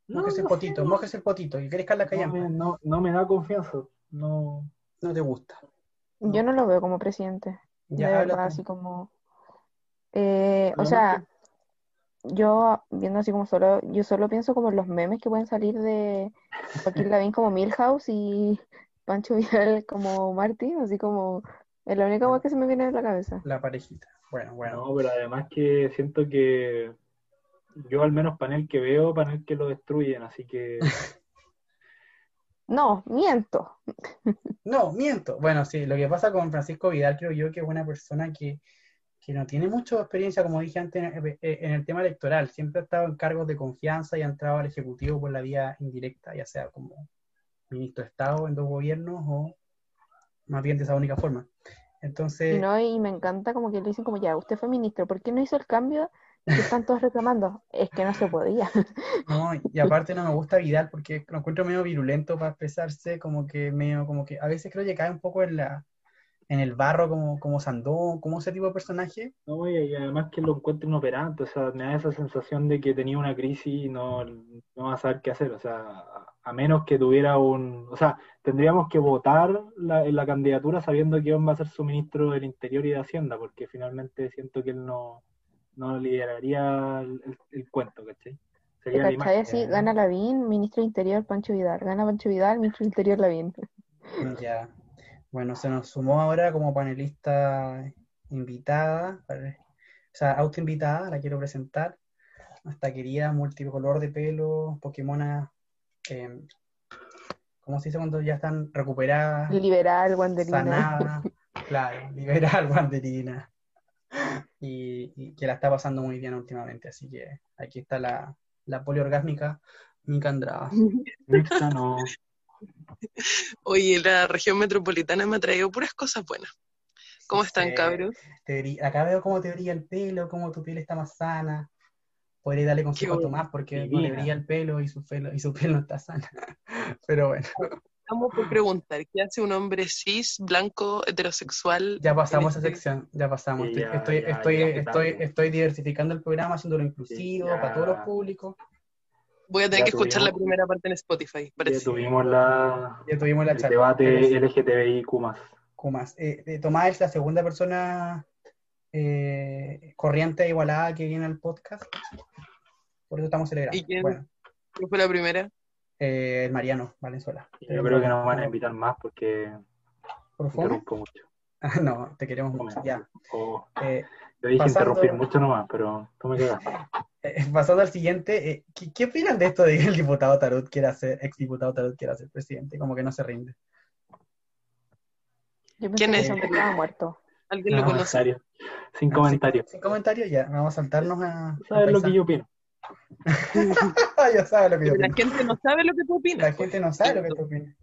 [0.08, 1.60] No, Mójese el potito, no- mójese el potito.
[1.60, 2.38] Y querés la no callampa.
[2.50, 3.78] no, no me da confianza.
[4.12, 4.64] No,
[5.02, 5.56] No te gusta.
[6.20, 7.60] Yo no lo veo como presidente.
[7.88, 9.12] Ya de verdad, así como.
[10.12, 11.24] eh, o sea,
[12.24, 15.76] yo viendo así como solo, yo solo pienso como en los memes que pueden salir
[15.80, 16.32] de
[16.84, 18.60] Joaquín Lavín como Milhouse y
[19.06, 21.44] Pancho Vidal como Martín, así como
[21.86, 23.42] es la única cosa que se me viene a la cabeza.
[23.46, 24.08] La parejita.
[24.32, 24.86] Bueno, bueno.
[24.86, 26.92] No, pero además que siento que
[27.90, 30.80] yo al menos panel que veo, panel que lo destruyen, así que
[32.70, 33.78] No, miento.
[34.64, 35.40] No, miento.
[35.40, 38.60] Bueno, sí, lo que pasa con Francisco Vidal creo yo que es una persona que,
[39.30, 42.50] que no tiene mucha experiencia, como dije antes, en, eh, en el tema electoral.
[42.50, 45.78] Siempre ha estado en cargos de confianza y ha entrado al Ejecutivo por la vía
[45.80, 47.08] indirecta, ya sea como
[47.70, 49.56] ministro de Estado en dos gobiernos o
[50.48, 51.48] más bien de esa única forma.
[52.02, 55.06] Entonces, Y no, y me encanta como que le dicen como ya, usted fue ministro,
[55.06, 56.10] ¿por qué no hizo el cambio?
[56.48, 57.62] Y están todos reclamando.
[57.70, 58.68] Es que no se podía.
[59.30, 63.46] no, y aparte no me gusta Vidal porque lo encuentro medio virulento para expresarse, como
[63.46, 65.86] que medio, como que a veces creo que cae un poco en la
[66.50, 69.34] en el barro como, como Sandón, como ese tipo de personaje.
[69.46, 72.80] No, y, y además que lo encuentro inoperante, o sea, me da esa sensación de
[72.82, 76.28] que tenía una crisis y no, no va a saber qué hacer, o sea, a,
[76.44, 81.22] a menos que tuviera un, o sea, tendríamos que votar la, en la candidatura sabiendo
[81.22, 84.72] que va a ser su ministro del Interior y de Hacienda, porque finalmente siento que
[84.72, 85.24] él no,
[85.76, 88.38] no lideraría el, el- el cuento, ¿cachai?
[88.90, 89.16] ¿Te Sería la cachai?
[89.16, 89.42] imagen.
[89.42, 91.80] Así, gana Lavín, ministro de Interior, Pancho Vidal.
[91.80, 93.54] Gana Pancho Vidal, ministro de Interior, Lavín.
[94.42, 94.68] Ya.
[95.32, 97.84] Bueno, se nos sumó ahora como panelista
[98.30, 99.34] invitada, o
[100.12, 101.98] sea, autoinvitada, la quiero presentar.
[102.63, 105.52] Nuestra querida multicolor de pelo, Pokémona,
[106.10, 106.42] eh,
[107.62, 110.58] ¿cómo se dice cuando ya están recuperadas, Liberal, Wanderina.
[110.60, 111.24] sanadas?
[111.68, 113.52] Claro, liberal, Wanderina.
[114.60, 118.84] Y, y que la está pasando muy bien últimamente, así que aquí está la, la
[118.84, 119.60] poliorgásmica
[120.04, 120.70] Mica Andrada.
[121.28, 121.98] Mixta no.
[123.64, 126.52] Oye, la región metropolitana me ha traído puras cosas buenas.
[127.28, 128.16] ¿Cómo están, Eh, cabros?
[128.82, 131.70] acá veo cómo te brilla el pelo, cómo tu piel está más sana.
[132.42, 133.22] Podría darle consejo a.
[133.22, 136.00] Tomás porque no le brilla el pelo y su pelo, y su piel no está
[136.00, 136.30] sana.
[137.08, 137.48] Pero bueno,
[138.10, 142.00] Vamos por preguntar, ¿qué hace un hombre cis, blanco, heterosexual?
[142.02, 143.68] ya pasamos esa este- sección, ya pasamos.
[143.68, 147.88] Sí, Estoy, ya, estoy, ya, estoy, ya, estoy, diversificando el programa, haciéndolo inclusivo para todos
[147.90, 148.56] los públicos.
[149.50, 153.18] Voy a tener Ya que escuchar la primera parte en Spotify, Ya tuvimos la, Ya
[153.18, 153.76] tuvimos la el charla.
[153.76, 155.40] debate LGTBIQ más.
[155.76, 156.14] Kumas.
[156.20, 158.26] Eh, eh, Tomás es la segunda persona
[158.92, 161.84] eh, corriente e igualada que viene al podcast.
[163.08, 163.78] Por eso estamos celebrando.
[163.78, 164.02] ¿Y quién?
[164.02, 164.26] Bueno,
[164.74, 165.50] ¿Qué fue la primera?
[165.98, 167.50] eh, el Mariano Valenzuela.
[167.62, 169.52] Yo creo que nos van a invitar más porque
[170.38, 171.22] ¿Por mucho.
[171.62, 172.82] Ah, no, te queremos mucho.
[172.84, 173.08] Ya.
[173.34, 174.06] O- Eh,
[174.41, 176.38] yo dije Pasando- interrumpir mucho nomás, pero tú me
[177.23, 180.69] eh, pasando al siguiente, eh, ¿qué, qué opinan de esto de que el diputado Tarut
[180.69, 182.78] quiera ser, exdiputado Tarut quiera ser presidente?
[182.80, 183.56] Como que no se rinde.
[185.78, 186.30] Yo ¿Quién que es?
[186.30, 187.21] hombre estaba muerto.
[187.49, 188.17] ¿Alguien No, lo conoce?
[188.17, 188.41] comentario.
[188.93, 189.65] Sin Ah, comentarios.
[189.65, 190.43] Sin, sin comentarios, ya.
[190.45, 191.58] Vamos a saltarnos a.
[191.67, 192.47] ¿Sabes lo que yo opino?
[194.34, 195.30] ya sabe lo que yo Pero la opino.
[195.30, 196.47] gente no sabe lo que tú opinas.
[196.47, 197.75] La gente no sabe lo que tú opinas.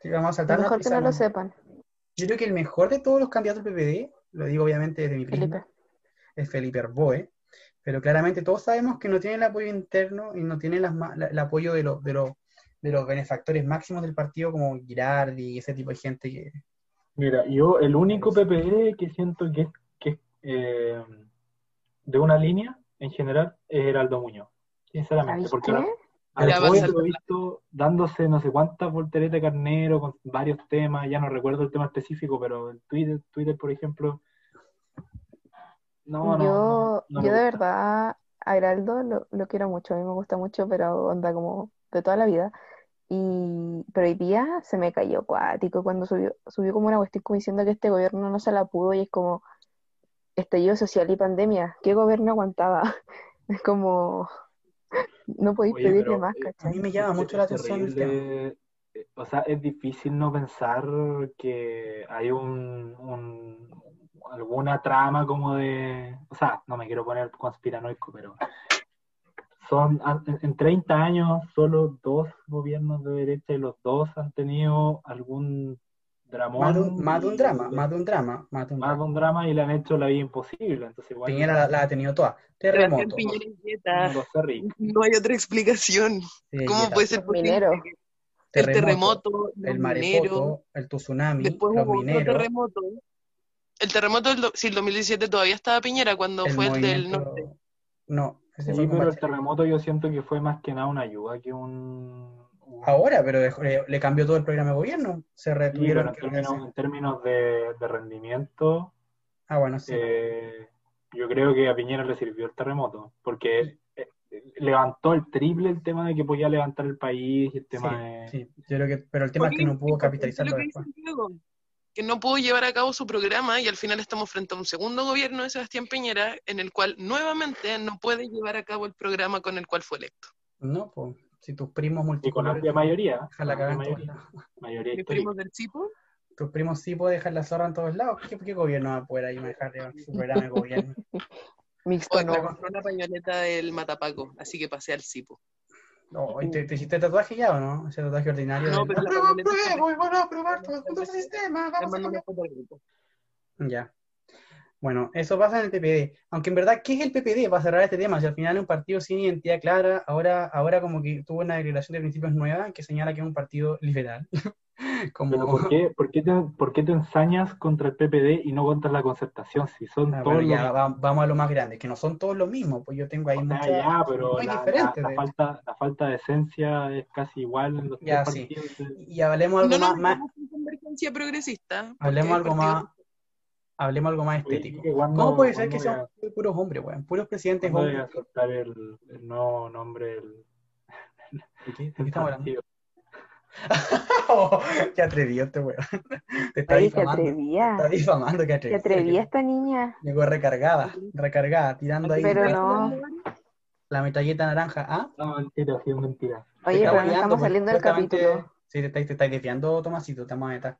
[0.00, 0.64] Sí, vamos a saltarnos.
[0.64, 1.54] mejor que no lo sepan,
[2.16, 5.16] Yo creo que el mejor de todos los candidatos del PPD, lo digo obviamente desde
[5.16, 5.64] mi Felipe.
[6.36, 7.30] Es Felipe Arboe,
[7.82, 11.26] pero claramente todos sabemos que no tiene el apoyo interno y no tiene las la-
[11.26, 12.30] el apoyo de, los de, los
[12.80, 16.52] de los benefactores máximos del partido como Girardi y ese tipo de gente que...
[17.16, 19.68] Mira, yo el único PPD que siento que es
[20.00, 21.02] que es, eh,
[22.04, 24.48] de una línea en general es Heraldo Muñoz.
[24.90, 25.78] Sinceramente, ¿Sabéis porque qué?
[26.34, 31.20] ahora lo he visto dándose no sé cuántas volteretas de carnero con varios temas, ya
[31.20, 34.20] no recuerdo el tema específico, pero el Twitter, Twitter por ejemplo,
[36.06, 39.94] no, no, yo, no, no me yo de verdad a Heraldo lo, lo quiero mucho,
[39.94, 42.52] a mí me gusta mucho, pero onda como de toda la vida.
[43.10, 47.36] Y, pero hoy día se me cayó cuático cuando subió, subió como una cuestión como
[47.36, 49.42] diciendo que este gobierno no se la pudo y es como
[50.36, 51.76] estallido social y pandemia.
[51.82, 52.82] ¿Qué gobierno aguantaba?
[53.48, 54.28] Es como
[55.26, 56.80] no podéis Oye, pedirle pero, más, eh, A mí ¿cachai?
[56.80, 58.12] me llama Es- mucho la atención el tema.
[58.12, 58.56] eh,
[59.16, 60.84] O sea, es difícil no pensar
[61.36, 63.70] que hay un, un-
[64.30, 68.36] alguna trama como de, o sea, no me quiero poner conspiranoico, pero
[69.68, 75.00] son en, en 30 años solo dos gobiernos de derecha y los dos han tenido
[75.04, 75.78] algún
[76.24, 78.74] dramón, Más de un, más de un y- drama, más de un drama, más de
[78.74, 79.04] un más de drama.
[79.04, 81.88] un drama y le han hecho la vida imposible, entonces igual Piñera la, la ha
[81.88, 82.36] tenido toda.
[82.58, 83.16] Terremoto.
[84.78, 86.20] No hay otra explicación.
[86.50, 87.92] sí, ¿Cómo puede ser que
[88.52, 92.80] El terremoto, el maremoto, el tsunami, después los hubo otro terremoto.
[93.84, 97.44] El terremoto del sí, el 2017 todavía estaba Piñera cuando el fue el del norte.
[98.06, 101.02] No, ese Sí, fue pero el terremoto yo siento que fue más que nada una
[101.02, 102.42] ayuda que un...
[102.62, 105.22] un- Ahora, pero dejó- le, le cambió todo el programa de gobierno.
[105.34, 108.92] Se Sí, retuvieron pero en términos, en términos de, de rendimiento,
[109.48, 109.92] Ah, bueno, sí.
[109.94, 110.68] eh,
[111.12, 114.08] yo creo que a Piñera le sirvió el terremoto, porque eh,
[114.56, 118.28] levantó el triple el tema de que podía levantar el país y el tema de...
[118.28, 120.86] Sí, yo creo que, pero el tema es que no pudo capitalizarlo después.
[121.94, 124.64] Que no pudo llevar a cabo su programa y al final estamos frente a un
[124.64, 128.94] segundo gobierno de Sebastián Piñera en el cual nuevamente no puede llevar a cabo el
[128.94, 130.28] programa con el cual fue electo.
[130.58, 132.56] No, pues, si tus primos Y con multicolores...
[132.56, 133.20] amplia mayoría.
[133.30, 134.14] Dejan la cagada mayoría,
[134.94, 135.04] histórica.
[135.06, 135.90] primos del Cipo,
[136.36, 138.20] Tus primos sí pueden dejar la zorra en todos lados.
[138.28, 139.72] ¿Qué, qué gobierno va a poder ahí manejar
[140.04, 140.94] su programa de gobierno?
[141.84, 142.42] Mixto no.
[142.42, 145.40] compré una pañoleta del Matapaco, así que pasé al Cipo.
[146.10, 147.88] No, ¿y te, te hiciste tatuaje ya o no?
[147.88, 148.70] Ese tatuaje ordinario.
[148.70, 151.70] No, pero la ¡Apruebo, camioneta está apruebo, y van a aprobar todo el sistema!
[151.70, 152.80] Vamos a grupo.
[153.58, 153.92] Ya.
[154.80, 156.14] Bueno, eso pasa en el PPD.
[156.30, 157.48] Aunque en verdad, ¿qué es el PPD?
[157.48, 160.80] Para cerrar este tema, si al final es un partido sin identidad clara, ahora, ahora
[160.80, 164.28] como que tuvo una declaración de principios nueva que señala que es un partido liberal.
[165.14, 168.52] como, Pero ¿por qué, por, qué te, ¿por qué te ensañas contra el PPD y
[168.52, 169.68] no contra la concertación?
[169.68, 170.74] Si son Ah, todos ya, los...
[170.74, 173.30] va- vamos a lo más grande, que no son todos los mismos, pues yo tengo
[173.30, 174.96] ahí O sea, muchas ya, pero muy la, diferentes.
[174.96, 178.34] la- la de- falta, la falta de esencia es casi igual en los Ya, tres
[178.34, 178.40] sí.
[178.54, 178.90] partidos.
[179.08, 180.18] Y hablemos algo No más, más-
[180.50, 181.94] convergencia progresista.
[182.00, 182.84] hablemos algo más,
[183.76, 184.82] hablemos algo más estético.
[184.82, 187.04] Quique, ¿cuándo- ¿Cómo puede ser que sean a- puros hombres, weón?
[187.04, 188.12] Puros presidentes cuándo voy a hombres.
[188.24, 190.44] soltar el, el nuevo nombre del,
[191.66, 192.60] ¿De qué, de qué del estamos hablando?
[194.28, 194.60] Oh,
[194.94, 195.78] qué atrevido este weón.
[196.54, 197.22] Te está Ay, qué difamando.
[197.22, 197.70] Te atrevía.
[197.72, 198.78] está difamando, qué atrevido.
[198.78, 199.96] atrevía esta niña.
[200.02, 203.00] Llegó recargada, recargada, tirando ahí Pero la, no.
[203.88, 204.86] la metralleta naranja.
[204.88, 205.10] ¿Ah?
[205.18, 206.46] No, mentira, sí es mentira.
[206.64, 208.52] Te Oye, pero no estamos pues, saliendo del capítulo.
[208.66, 210.76] Sí, te estáis, te estáis desviando, Tomasito, te vamos a meter.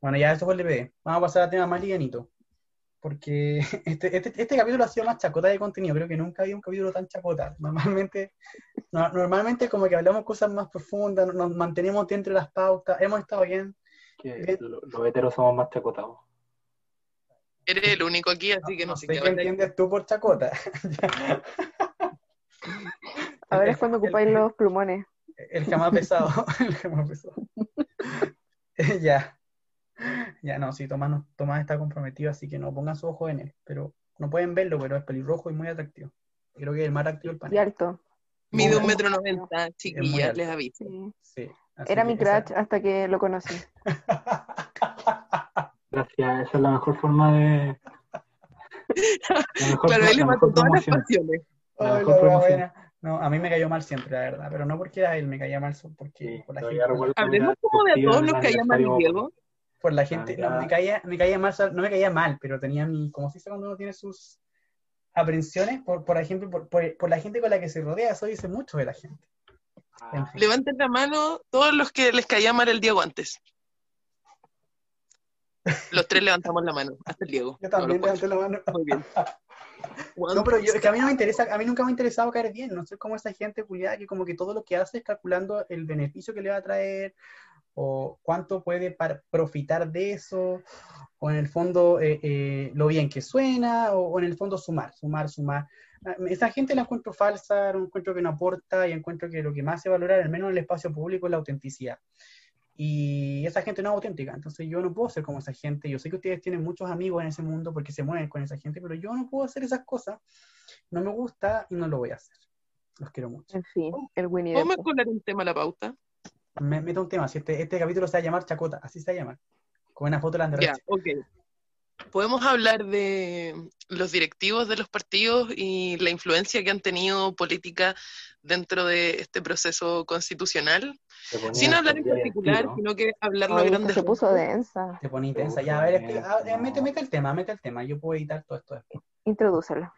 [0.00, 0.92] Bueno, ya eso fue el DPD.
[1.02, 2.30] Vamos a pasar a tema más livianito.
[3.00, 5.94] Porque este, este, este capítulo ha sido más chacota de contenido.
[5.94, 7.56] Creo que nunca había un capítulo tan chacota.
[7.58, 8.34] Normalmente,
[8.92, 13.00] no- normalmente como que hablamos cosas más profundas, nos mantenemos dentro de las pautas.
[13.00, 13.74] Hemos estado bien.
[14.60, 16.18] Lo- los heteros somos más chacotados.
[17.66, 20.52] Eres el único aquí, así que no, sé qué entiendes tú por chacota.
[23.50, 25.06] Ahora es cuando ocupáis los plumones.
[25.36, 26.28] El jamás pesado.
[26.60, 27.34] El jamás pesado.
[29.00, 29.38] ya.
[30.42, 33.40] Ya, no, sí, Tomás, no- Tomás está comprometido, así que no pongan su ojo en
[33.40, 33.54] él.
[33.64, 36.12] Pero no pueden verlo, pero es pelirrojo y muy atractivo.
[36.54, 37.58] Creo que es el más atractivo del Y panel.
[37.58, 38.00] alto.
[38.56, 40.38] Mide un metro noventa, chiquillas, alto.
[40.38, 40.84] les aviso.
[41.22, 41.50] Sí.
[41.86, 43.54] Era mi esa- crush hasta que lo conocí.
[45.90, 47.78] Gracias, esa es la mejor forma de.
[49.60, 51.42] Mejor, Claro, él le mató todas las pasiones.
[51.78, 52.70] La Ay.
[53.02, 54.48] No, a mí me cayó mal siempre, la verdad.
[54.50, 57.12] Pero no porque era él, me caía mal, porque Sí, por la gente.
[57.16, 59.32] Hablemos como de a todos los que llaman aniversario Diego.
[59.80, 62.86] Por la gente, no, me caía, me caía mal, no me caía mal, pero tenía
[62.86, 64.40] mi, como se dice cuando uno tiene sus
[65.16, 68.26] aprensiones, por, por ejemplo, por, por, por la gente con la que se rodea, eso
[68.26, 69.26] dice mucho de la gente.
[70.12, 70.40] En Ah, fin.
[70.40, 73.40] Levanten la mano todos los que les caía mal el Diego antes.
[75.90, 77.58] Los tres levantamos la mano, hasta el Diego.
[77.60, 78.28] Yo No, también cuatro.
[78.28, 78.72] levanté la mano.
[78.72, 79.04] Muy bien.
[80.16, 81.90] No, pero yo, es que a mí no me interesa, a mí nunca me ha
[81.90, 84.76] interesado caer bien, no soy como esa gente culiada que como que todo lo que
[84.76, 87.14] hace es calculando el beneficio que le va a traer,
[87.78, 88.96] o cuánto puede
[89.30, 90.62] profitar de eso,
[91.18, 94.56] o en el fondo eh, eh, lo bien que suena, o, o en el fondo
[94.56, 95.68] sumar, sumar, sumar.
[96.06, 99.52] Ah, Esa gente la encuentro falsa, no encuentro que no aporta y encuentro que lo
[99.52, 101.98] que más se valora, al menos en el espacio público, es la autenticidad.
[102.78, 105.90] Y esa gente no es auténtica, entonces yo no puedo ser como esa gente.
[105.90, 108.56] Yo sé que ustedes tienen muchos amigos en ese mundo porque se mueven con esa
[108.56, 110.18] gente, pero yo no puedo hacer esas cosas.
[110.90, 112.36] No me gusta y no lo voy a hacer.
[112.98, 113.54] Los quiero mucho.
[113.54, 115.94] En fin, el Winnie ¿Podemos colar un tema a la pauta?
[116.60, 119.12] Me meto un tema, si este, este capítulo se va a llamar Chacota, así se
[119.12, 119.38] va a llamar.
[119.92, 120.82] Con una foto de la Ya, derecha.
[120.86, 121.06] ok.
[122.10, 123.54] Podemos hablar de
[123.88, 127.94] los directivos de los partidos y la influencia que han tenido política
[128.42, 130.98] dentro de este proceso constitucional,
[131.52, 132.74] sin hablar en particular, tiro.
[132.76, 134.98] sino que hablarlo Ay, grandes que se puso densa.
[135.00, 135.62] Te pone intensa.
[135.62, 136.02] Ya, a ver,
[136.60, 137.82] mete, mete el tema, mete el tema.
[137.82, 139.02] Yo puedo editar todo esto después.
[139.24, 139.90] Introdúcelo.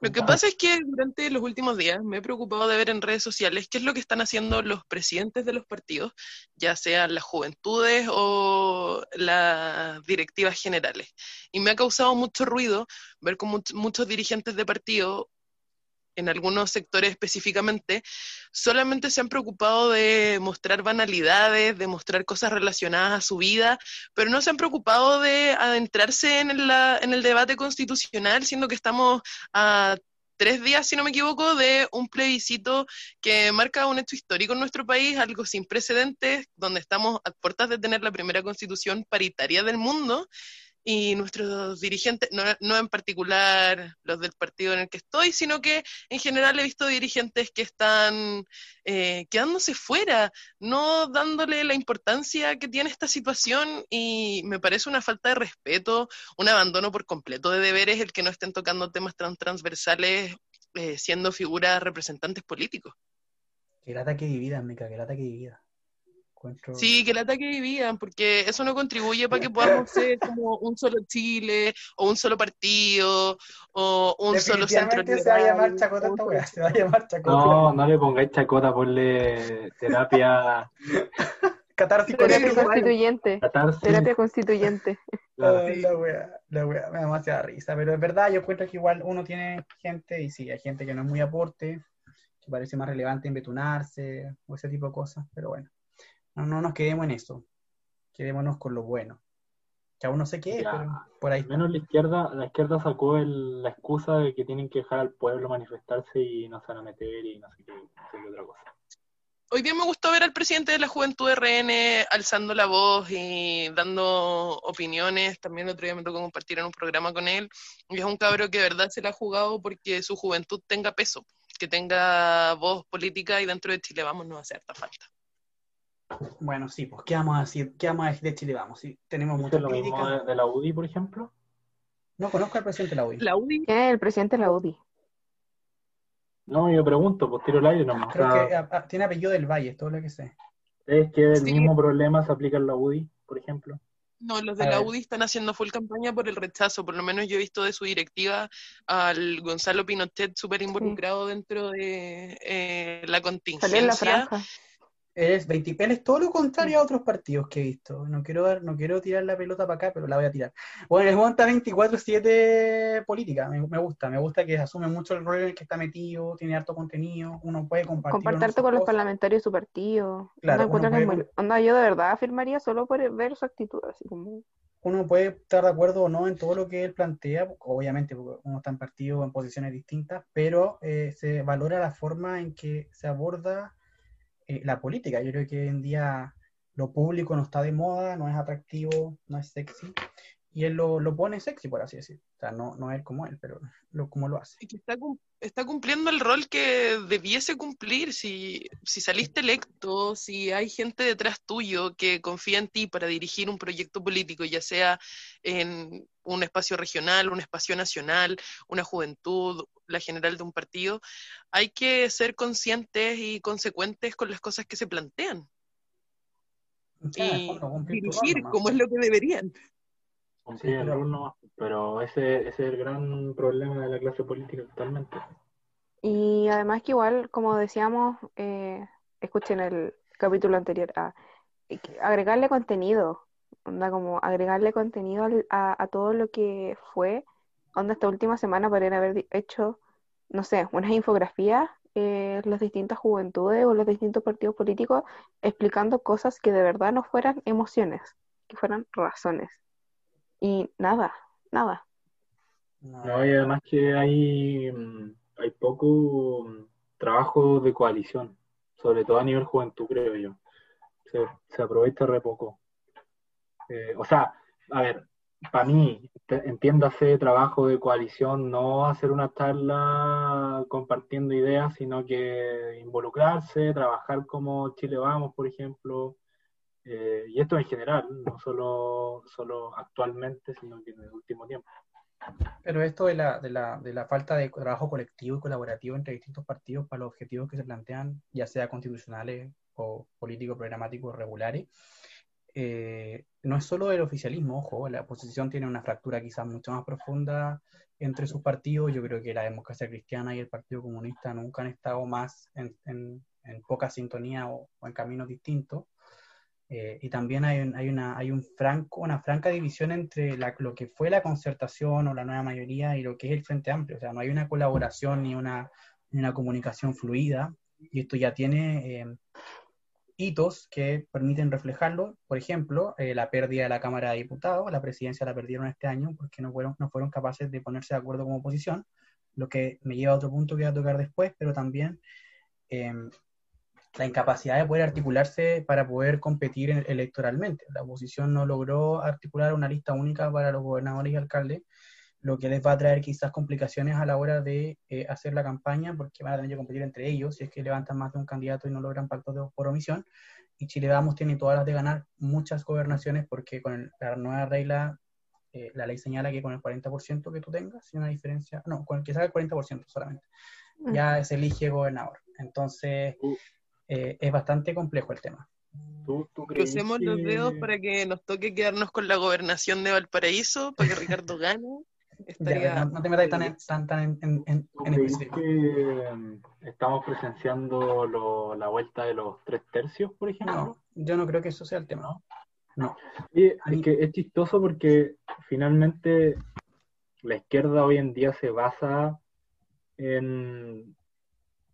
[0.00, 3.00] Lo que pasa es que durante los últimos días me he preocupado de ver en
[3.00, 6.12] redes sociales qué es lo que están haciendo los presidentes de los partidos,
[6.54, 11.14] ya sean las juventudes o las directivas generales.
[11.50, 12.86] Y me ha causado mucho ruido
[13.20, 15.30] ver cómo much- muchos dirigentes de partido,
[16.16, 18.02] en algunos sectores específicamente,
[18.52, 23.78] solamente se han preocupado de mostrar banalidades, de mostrar cosas relacionadas a su vida,
[24.14, 28.74] pero no se han preocupado de adentrarse en, la- en el debate constitucional, siendo que
[28.74, 29.22] estamos
[29.52, 29.96] a
[30.36, 32.86] tres días, si no me equivoco, de un plebiscito
[33.20, 37.68] que marca un hecho histórico en nuestro país, algo sin precedentes, donde estamos a puertas
[37.70, 40.28] de tener la primera constitución paritaria del mundo.
[40.88, 45.60] Y nuestros dirigentes, no, no, en particular los del partido en el que estoy, sino
[45.60, 48.44] que en general he visto dirigentes que están
[48.84, 50.30] eh, quedándose fuera,
[50.60, 56.08] no dándole la importancia que tiene esta situación y me parece una falta de respeto,
[56.38, 60.36] un abandono por completo de deberes el que no estén tocando temas tan transversales
[60.74, 62.94] eh, siendo figuras representantes políticos.
[63.84, 65.00] Que el ataque divida, Mica, que el
[66.74, 70.76] Sí, que el ataque vivían, porque eso no contribuye para que podamos ser como un
[70.76, 73.38] solo Chile, o un solo partido,
[73.72, 75.04] o un solo centro.
[75.04, 77.36] Se va a llamar chacota esta weá, se va a llamar chacota.
[77.36, 80.70] No, no le pongáis chacota, ponle terapia.
[81.74, 82.26] Catártico.
[82.26, 83.40] Terapia constituyente.
[83.82, 84.98] Terapia constituyente.
[85.36, 85.52] la
[85.96, 89.24] weá, la weá, me da demasiada risa, pero es verdad, yo encuentro que igual uno
[89.24, 91.84] tiene gente, y sí, hay gente que no es muy aporte,
[92.40, 95.68] que parece más relevante embetunarse, o ese tipo de cosas, pero bueno.
[96.36, 97.44] No, no nos quedemos en eso.
[98.12, 99.20] Quedémonos con lo bueno.
[99.98, 101.42] Que aún no sé qué es, pero por ahí.
[101.44, 105.48] Menos la izquierda, la izquierda sacó la excusa de que tienen que dejar al pueblo
[105.48, 107.72] manifestarse y no se van a meter y no sé qué,
[108.28, 108.60] otra cosa.
[109.50, 111.70] Hoy día me gustó ver al presidente de la Juventud RN
[112.10, 115.40] alzando la voz y dando opiniones.
[115.40, 117.48] También el otro día me tocó compartir en un programa con él.
[117.88, 120.92] Y es un cabro que de verdad se la ha jugado porque su juventud tenga
[120.92, 121.24] peso,
[121.58, 125.06] que tenga voz política y dentro de Chile vamos no va a hacer falta.
[126.40, 127.74] Bueno, sí, pues, ¿qué vamos a decir?
[127.78, 128.54] ¿Qué vamos a decir de Chile?
[128.54, 131.32] Vamos, sí, tenemos mucha lo mismo de, la UDI, por ejemplo?
[132.18, 133.18] No conozco al presidente de la UDI.
[133.18, 133.64] ¿La UDI?
[133.64, 134.76] ¿Qué es el presidente de la UDI?
[136.46, 138.12] No, yo pregunto, pues tiro el aire nomás.
[138.12, 140.36] Creo que ah, ah, tiene apellido del Valle, es todo lo que sé.
[140.86, 143.80] ¿Es que el mismo problema se aplica en la UDI, por ejemplo?
[144.20, 147.28] No, los de la UDI están haciendo full campaña por el rechazo, por lo menos
[147.28, 148.48] yo he visto de su directiva
[148.86, 153.78] al Gonzalo Pinochet súper involucrado dentro de eh, la contingencia.
[153.78, 154.42] en la franja.
[155.16, 158.06] Es 20, es todo lo contrario a otros partidos que he visto.
[158.06, 160.52] No quiero dar, no quiero tirar la pelota para acá, pero la voy a tirar.
[160.90, 163.48] Bueno, es monta 24-7 política.
[163.48, 166.54] Me, gusta, me gusta que asume mucho el rol en el que está metido, tiene
[166.54, 168.22] harto contenido, uno puede compartir.
[168.22, 170.32] Compartirte con los parlamentarios de su partido.
[170.42, 174.42] Claro, yo de verdad afirmaría solo por ver su actitud, así como
[174.82, 178.40] uno puede estar de acuerdo o no en todo lo que él plantea, obviamente porque
[178.44, 182.88] uno está en partido en posiciones distintas, pero eh, se valora la forma en que
[182.92, 183.75] se aborda
[184.46, 185.22] eh, la política.
[185.22, 186.34] Yo creo que hoy en día
[186.74, 189.92] lo público no está de moda, no es atractivo, no es sexy.
[190.52, 192.20] Y él lo, lo pone sexy, por así decir.
[192.36, 194.56] O sea, no, no él como él, pero lo, como lo hace.
[194.60, 194.96] está,
[195.40, 198.12] está, cumpliendo el rol que debiese cumplir.
[198.12, 203.50] Si, si saliste electo, si hay gente detrás tuyo que confía en ti para dirigir
[203.50, 204.98] un proyecto político, ya sea
[205.42, 208.36] en un espacio regional, un espacio nacional,
[208.68, 211.00] una juventud, la general de un partido,
[211.50, 215.48] hay que ser conscientes y consecuentes con las cosas que se plantean.
[217.16, 219.52] y dirigir como es lo que deberían.
[220.60, 220.72] Sí,
[221.56, 225.16] pero ese, ese, es el gran problema de la clase política actualmente.
[226.02, 228.86] Y además que igual, como decíamos, eh,
[229.20, 231.14] escuchen el capítulo anterior, a,
[232.00, 233.25] agregarle contenido,
[233.66, 237.24] onda como agregarle contenido a, a, todo lo que fue,
[237.74, 239.78] onda esta última semana podrían haber hecho,
[240.28, 245.02] no sé, unas infografías, eh, las distintas juventudes o los distintos partidos políticos
[245.40, 248.02] explicando cosas que de verdad no fueran emociones,
[248.48, 249.48] que fueran razones.
[250.38, 251.14] Y nada,
[251.50, 251.86] nada.
[252.82, 256.66] No, y además que hay, mm, hay poco mm,
[256.98, 258.36] trabajo de coalición,
[258.76, 260.36] sobre todo a nivel juventud, creo yo.
[261.10, 262.58] Se, se aprovecha re poco.
[263.68, 264.32] Eh, o sea,
[264.70, 265.06] a ver,
[265.52, 273.72] para mí, entiéndase trabajo de coalición, no hacer una charla compartiendo ideas, sino que involucrarse,
[273.72, 276.16] trabajar como Chile Vamos, por ejemplo,
[276.84, 281.68] eh, y esto en general, no solo, solo actualmente, sino que en el último tiempo.
[282.62, 286.14] Pero esto de la, de, la, de la falta de trabajo colectivo y colaborativo entre
[286.14, 291.68] distintos partidos para los objetivos que se plantean, ya sea constitucionales o políticos, programáticos, regulares,
[292.58, 296.86] eh, no es solo el oficialismo, ojo, la oposición tiene una fractura quizás mucho más
[296.86, 297.60] profunda
[297.98, 298.94] entre sus partidos.
[298.94, 302.74] Yo creo que la democracia cristiana y el Partido Comunista nunca han estado más en,
[302.86, 303.22] en,
[303.68, 305.84] poca sintonía o, en caminos distintos.
[306.70, 310.86] Eh, y también hay, hay, una, hay un franco, una franca división entre lo que
[310.86, 313.98] fue la concertación o la nueva mayoría y lo que es el Frente Amplio.
[313.98, 315.70] O sea, no hay una colaboración ni una,
[316.10, 317.54] una comunicación fluida.
[317.78, 319.16] Y esto ya tiene eh,
[320.16, 322.16] hitos que permiten reflejarlo.
[322.26, 324.70] Por ejemplo, eh, la pérdida de la Cámara de Diputados.
[324.72, 328.00] La presidencia la perdieron este año porque no fueron, no fueron capaces de ponerse de
[328.00, 328.84] acuerdo como oposición.
[329.34, 332.00] Lo que me lleva a otro punto que voy a tocar después, pero también
[333.98, 337.64] la incapacidad de poder articularse para poder competir en- electoralmente.
[337.74, 341.62] La oposición no logró articular una lista única para los gobernadores y alcaldes,
[342.26, 345.44] lo que les va a traer quizás complicaciones a la hora de eh, hacer la
[345.44, 348.18] campaña, porque van a tener que competir entre ellos si es que levantan más de
[348.18, 350.04] un candidato y no logran pactos de, por omisión.
[350.58, 354.44] Y Chile Vamos tiene todas las de ganar muchas gobernaciones porque con el- la nueva
[354.46, 354.98] regla,
[355.52, 358.84] eh, la ley señala que con el 40% que tú tengas, si una diferencia, no,
[358.84, 360.26] con el que salga el 40% solamente,
[360.92, 362.18] ya se elige gobernador.
[362.38, 363.14] Entonces,
[363.86, 365.48] eh, es bastante complejo el tema.
[366.04, 369.92] ¿Tú, tú crees Crucemos los dedos para que nos toque quedarnos con la gobernación de
[369.92, 371.84] Valparaíso, para que Ricardo gane.
[372.18, 372.84] Ya, Estaría...
[372.84, 375.36] no, no te metas tan en, tan, tan en, en- en- ¿Tú en crees específico.
[375.36, 380.54] que mm, estamos presenciando lo- la vuelta de los tres tercios, por ejemplo?
[380.56, 382.02] No, yo no creo que eso sea el tema.
[382.02, 382.22] ¿No?
[382.76, 382.96] No.
[383.32, 385.16] Y es que es chistoso porque
[385.48, 386.36] finalmente
[387.22, 389.18] la izquierda hoy en día se basa
[389.96, 390.94] en,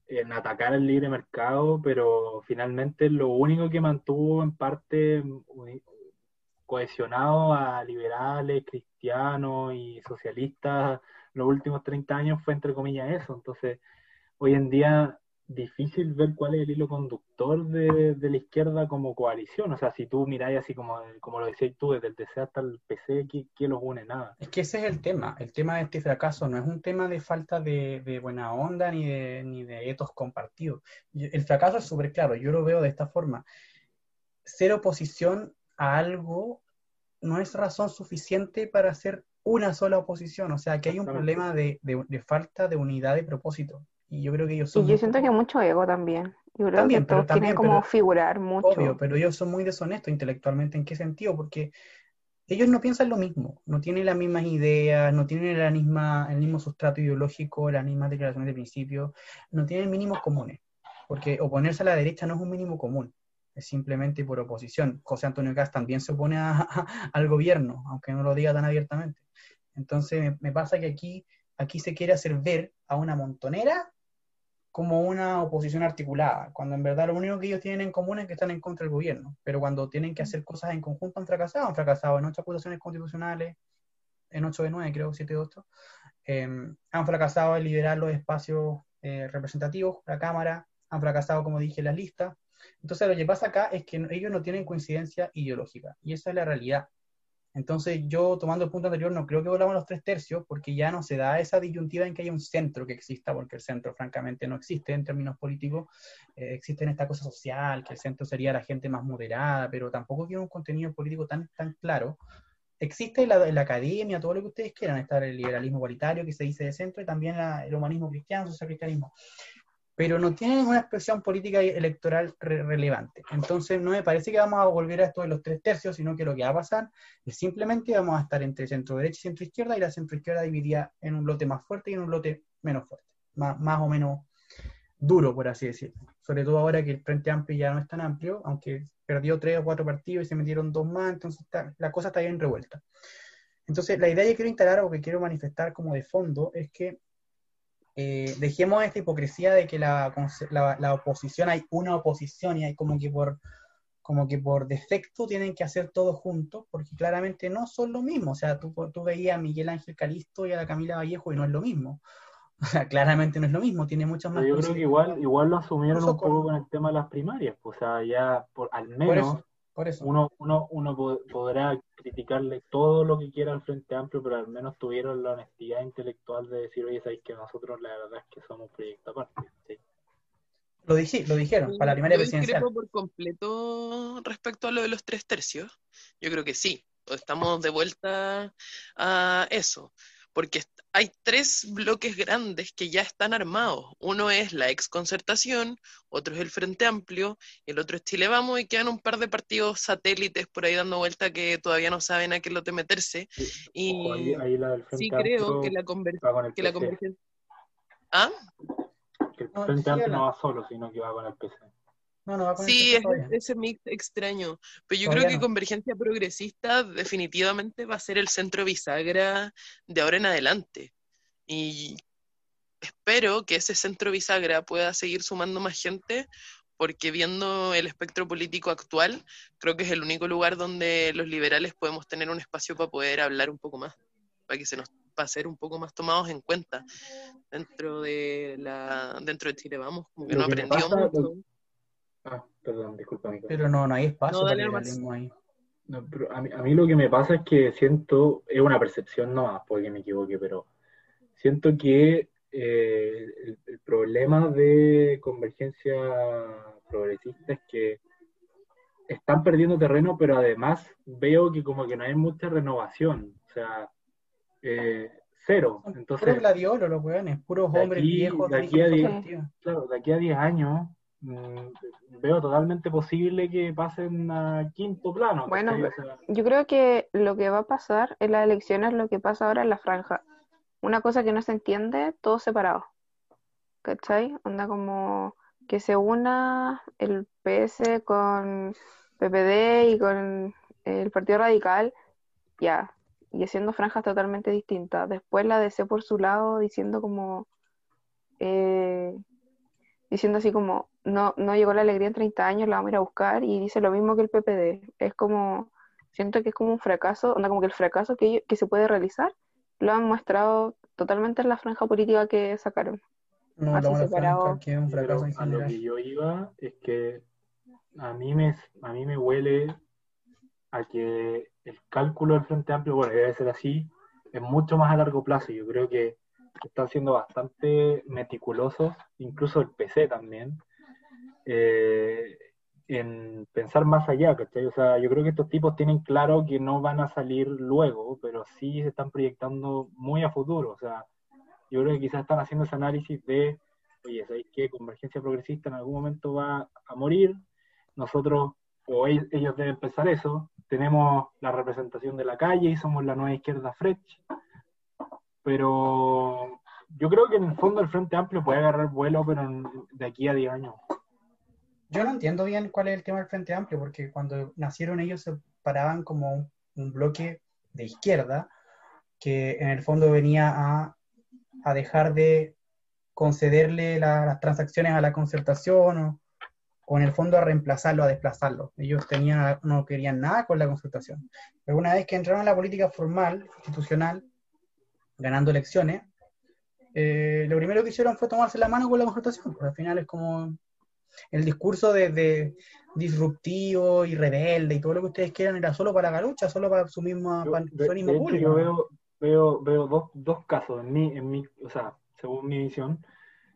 [0.07, 5.25] en atacar el libre mercado, pero finalmente lo único que mantuvo en parte
[6.67, 11.01] cohesionado a liberales, cristianos y socialistas
[11.35, 13.35] los últimos 30 años fue entre comillas eso.
[13.35, 13.79] Entonces,
[14.39, 19.15] hoy en día difícil ver cuál es el hilo conductor de, de la izquierda como
[19.15, 19.73] coalición.
[19.73, 22.61] O sea, si tú miráis así como, como lo decías tú, desde el DC hasta
[22.61, 24.05] el PC, ¿qué, qué los une?
[24.05, 24.37] Nada.
[24.39, 25.37] Es que ese es el tema.
[25.39, 28.91] El tema de este fracaso no es un tema de falta de, de buena onda
[28.91, 30.83] ni de, ni de etos compartidos.
[31.15, 32.35] El fracaso es súper claro.
[32.35, 33.45] Yo lo veo de esta forma.
[34.45, 36.61] Ser oposición a algo
[37.21, 40.53] no es razón suficiente para hacer una sola oposición.
[40.53, 43.85] O sea, que hay un problema de, de- de falta de unidad de propósito.
[44.09, 46.35] Y yo creo que ellos Y son yo muy siento que mucho ego también.
[46.55, 48.69] Yo creo También, que pero todos también, quieren como pero- figurar mucho.
[48.69, 50.77] Obvio, pero ellos son muy deshonestos intelectualmente.
[50.79, 51.35] ¿En qué sentido?
[51.35, 51.73] Porque
[52.47, 56.39] ellos no piensan lo mismo, no tienen las mismas ideas, no tienen la misma, el
[56.39, 59.15] mismo sustrato ideológico, las mismas declaraciones de principio,
[59.51, 60.61] no tienen mínimos comunes.
[61.09, 63.13] Porque oponerse a la derecha no es un mínimo común,
[63.57, 65.01] simplemente por oposición.
[65.03, 66.61] José Antonio Cast también se opone a-
[67.13, 69.21] al gobierno, aunque no lo diga tan abiertamente.
[69.75, 71.27] Entonces me, pasa que aquí,
[71.59, 73.93] aquí se quiere hacer ver a una montonera
[74.71, 78.27] como una oposición articulada, cuando en verdad lo único que ellos tienen en común es
[78.27, 81.27] que están en contra del gobierno, pero cuando tienen que hacer cosas en conjunto han
[81.27, 83.57] fracasado, han fracasado en ocho acusaciones constitucionales,
[84.31, 85.67] en 8 de 9 creo, 7 de 8,
[86.25, 86.49] eh,
[86.91, 91.95] han fracasado en liberar los espacios eh, representativos, la Cámara, han fracasado, como dije, las
[91.95, 92.35] listas.
[92.83, 96.37] Entonces lo que pasa acá es que ellos no tienen coincidencia ideológica, y esa es
[96.37, 96.89] la realidad.
[97.55, 100.75] Entonces yo, tomando el punto anterior, no creo que volvamos a los tres tercios, porque
[100.75, 103.63] ya no se da esa disyuntiva en que haya un centro que exista, porque el
[103.63, 105.87] centro francamente no existe en términos políticos,
[106.35, 109.91] eh, existe en esta cosa social, que el centro sería la gente más moderada, pero
[109.91, 112.17] tampoco tiene un contenido político tan, tan claro.
[112.81, 116.45] Existe la, la academia, todo lo que ustedes quieran, está el liberalismo igualitario que se
[116.45, 119.13] dice de centro y también la- el humanismo cristiano, el social cristianismo
[120.03, 123.23] pero no tienen una expresión política y electoral re- relevante.
[123.31, 126.17] Entonces, no me parece que vamos a volver a esto de los tres tercios, sino
[126.17, 126.91] que lo que va a pasar
[127.25, 130.43] es simplemente vamos a estar entre centro derecha y centro izquierda, y la centro izquierda
[130.43, 133.87] dividida en un lote más fuerte y en un lote menos fuerte, más, más o
[133.87, 134.27] menos
[134.99, 136.03] duro, por así decirlo.
[136.21, 139.61] Sobre todo ahora que el Frente Amplio ya no es tan amplio, aunque perdió tres
[139.61, 141.47] o cuatro partidos y se metieron dos más, entonces
[141.79, 142.83] la cosa está bien revuelta.
[143.69, 146.99] Entonces, la idea que quiero instalar o que quiero manifestar como de fondo es que
[147.97, 150.15] eh, dejemos esta hipocresía de que la,
[150.51, 153.39] la, la oposición, hay una oposición y hay como que por
[154.05, 158.33] como que por defecto tienen que hacer todo juntos, porque claramente no son lo mismo.
[158.33, 161.37] O sea, tú, tú veías a Miguel Ángel Calisto y a la Camila Vallejo y
[161.37, 162.01] no es lo mismo.
[162.63, 165.19] O sea, claramente no es lo mismo, tiene muchas más Pero yo creo que igual,
[165.21, 167.57] igual lo asumieron un poco con- con el tema de las primarias.
[167.61, 169.39] pues, O sea, ya por, al menos
[169.75, 170.05] por eso.
[170.05, 174.49] uno, uno, uno po- podrá criticarle todo lo que quiera al Frente Amplio, pero al
[174.49, 178.47] menos tuvieron la honestidad intelectual de decir, oye, sabéis que nosotros la verdad es que
[178.47, 179.51] somos un proyecto aparte.
[179.67, 179.77] ¿sí?
[180.85, 182.63] Lo, dije, lo dijeron para la primaria Yo presidencial.
[182.73, 185.71] por completo respecto a lo de los tres tercios.
[186.21, 188.53] Yo creo que sí, estamos de vuelta
[188.97, 189.93] a eso,
[190.33, 190.63] porque
[190.93, 193.87] hay tres bloques grandes que ya están armados.
[193.99, 195.77] Uno es la exconcertación,
[196.09, 199.19] otro es el Frente Amplio, y el otro es Chile Vamos, y quedan un par
[199.19, 203.29] de partidos satélites por ahí dando vuelta que todavía no saben a qué lote meterse.
[203.31, 205.83] Sí, Y ojo, ahí, ahí la del Frente sí creo que la,
[206.55, 207.23] que la convergencia...
[208.11, 208.31] ¿Ah?
[209.37, 211.57] que el Frente Amplio no va solo, sino que va con el PC.
[212.25, 214.61] No, no va con el Sí, es ese mix extraño.
[214.87, 215.41] Pero yo Todavía creo que no.
[215.43, 219.53] Convergencia Progresista definitivamente va a ser el centro bisagra
[219.87, 220.93] de ahora en adelante.
[221.47, 221.97] Y
[222.81, 226.29] espero que ese centro bisagra pueda seguir sumando más gente,
[226.77, 229.25] porque viendo el espectro político actual,
[229.59, 233.21] creo que es el único lugar donde los liberales podemos tener un espacio para poder
[233.21, 233.95] hablar un poco más,
[234.47, 236.83] para que se nos para ser un poco más tomados en cuenta
[237.51, 240.97] dentro de la dentro de Chile vamos como que Lo no que me aprendió pasa-
[240.97, 241.35] mucho
[242.25, 243.31] Ah, perdón, disculpa.
[243.31, 243.47] Nico.
[243.49, 245.31] Pero no, no hay espacio No, para liberalismo ahí.
[245.89, 248.79] No, pero a, mí, a mí lo que me pasa es que siento, es una
[248.79, 250.67] percepción nomás, puede que me equivoque, pero
[251.35, 255.95] siento que eh, el, el problema de convergencia
[256.89, 258.01] progresista es que
[259.09, 263.91] están perdiendo terreno, pero además veo que como que no hay mucha renovación, o sea,
[264.63, 265.11] eh,
[265.45, 265.83] cero.
[265.87, 269.87] Entonces, puros gladiolos los weones, puros de hombres aquí- viejos de aquí a diez- claro,
[269.89, 270.89] de aquí a 10 años
[271.23, 275.47] veo totalmente posible que pasen a quinto plano.
[275.49, 275.87] Bueno, ¿cachai?
[275.87, 279.09] O sea, Yo creo que lo que va a pasar en las elecciones es lo
[279.09, 280.23] que pasa ahora en la franja.
[280.81, 282.85] Una cosa que no se entiende, todos separados.
[283.83, 284.37] ¿Cachai?
[284.43, 285.37] Onda como
[285.69, 288.75] que se una el PS con
[289.19, 290.55] PPD y con
[290.85, 291.95] el Partido Radical,
[292.61, 292.93] ya,
[293.31, 295.09] y haciendo franjas totalmente distintas.
[295.09, 297.47] Después la DC por su lado diciendo como,
[298.41, 299.17] eh,
[300.11, 302.97] diciendo así como, no, no llegó la alegría en 30 años, la vamos a ir
[302.97, 304.93] a buscar, y dice lo mismo que el PPD.
[304.99, 305.71] Es como,
[306.11, 308.89] siento que es como un fracaso, onda como que el fracaso que, que se puede
[308.89, 309.33] realizar
[309.79, 313.01] lo han mostrado totalmente en la franja política que sacaron.
[313.57, 314.45] No, Así separado.
[314.45, 317.23] franja, que es un fracaso en a lo que yo iba es que
[317.99, 319.75] a mí me, a mí me huele
[320.71, 323.91] a que el cálculo del Frente Amplio, bueno, debe ser así,
[324.33, 325.53] es mucho más a largo plazo.
[325.53, 326.17] Yo creo que
[326.65, 330.59] están siendo bastante meticulosos, incluso el PC también,
[331.45, 332.39] eh,
[332.89, 334.67] en pensar más allá, ¿cachai?
[334.67, 338.19] O sea, yo creo que estos tipos tienen claro que no van a salir luego,
[338.21, 340.71] pero sí se están proyectando muy a futuro.
[340.71, 341.05] O sea,
[341.71, 343.59] yo creo que quizás están haciendo ese análisis de,
[344.05, 344.69] oye, ¿sabéis qué?
[344.69, 347.35] Convergencia progresista en algún momento va a morir,
[347.97, 348.53] nosotros,
[348.87, 353.35] o ellos, deben pensar eso, tenemos la representación de la calle y somos la nueva
[353.35, 354.21] izquierda fresh,
[355.43, 356.61] pero
[356.99, 359.49] yo creo que en el fondo el Frente Amplio puede agarrar vuelo, pero
[359.93, 360.75] de aquí a 10 años.
[361.93, 365.21] Yo no entiendo bien cuál es el tema del Frente Amplio, porque cuando nacieron ellos
[365.21, 367.43] se paraban como un, bloque
[367.75, 368.49] de izquierda,
[369.21, 370.97] que en el fondo venía a,
[371.75, 372.57] dejar de
[373.13, 376.21] concederle la- las transacciones a la concertación o,
[376.87, 378.73] o en el fondo a reemplazarlo, a desplazarlo.
[378.79, 381.31] Ellos tenían, no querían nada con la concertación.
[381.63, 384.25] Pero una vez que entraron a la política formal, institucional,
[385.19, 386.05] ganando elecciones,
[386.95, 389.53] eh, lo primero que hicieron fue tomarse la mano con la concertación.
[389.53, 390.57] Pues al final es como
[391.31, 392.55] el discurso de, de
[392.95, 396.89] disruptivo y rebelde y todo lo que ustedes quieran era solo para galucha, solo para
[396.89, 398.43] su misma Yo, su mismo público.
[398.43, 398.89] yo veo,
[399.21, 403.05] veo, veo dos, dos casos en mi, en mi, o sea, según mi visión.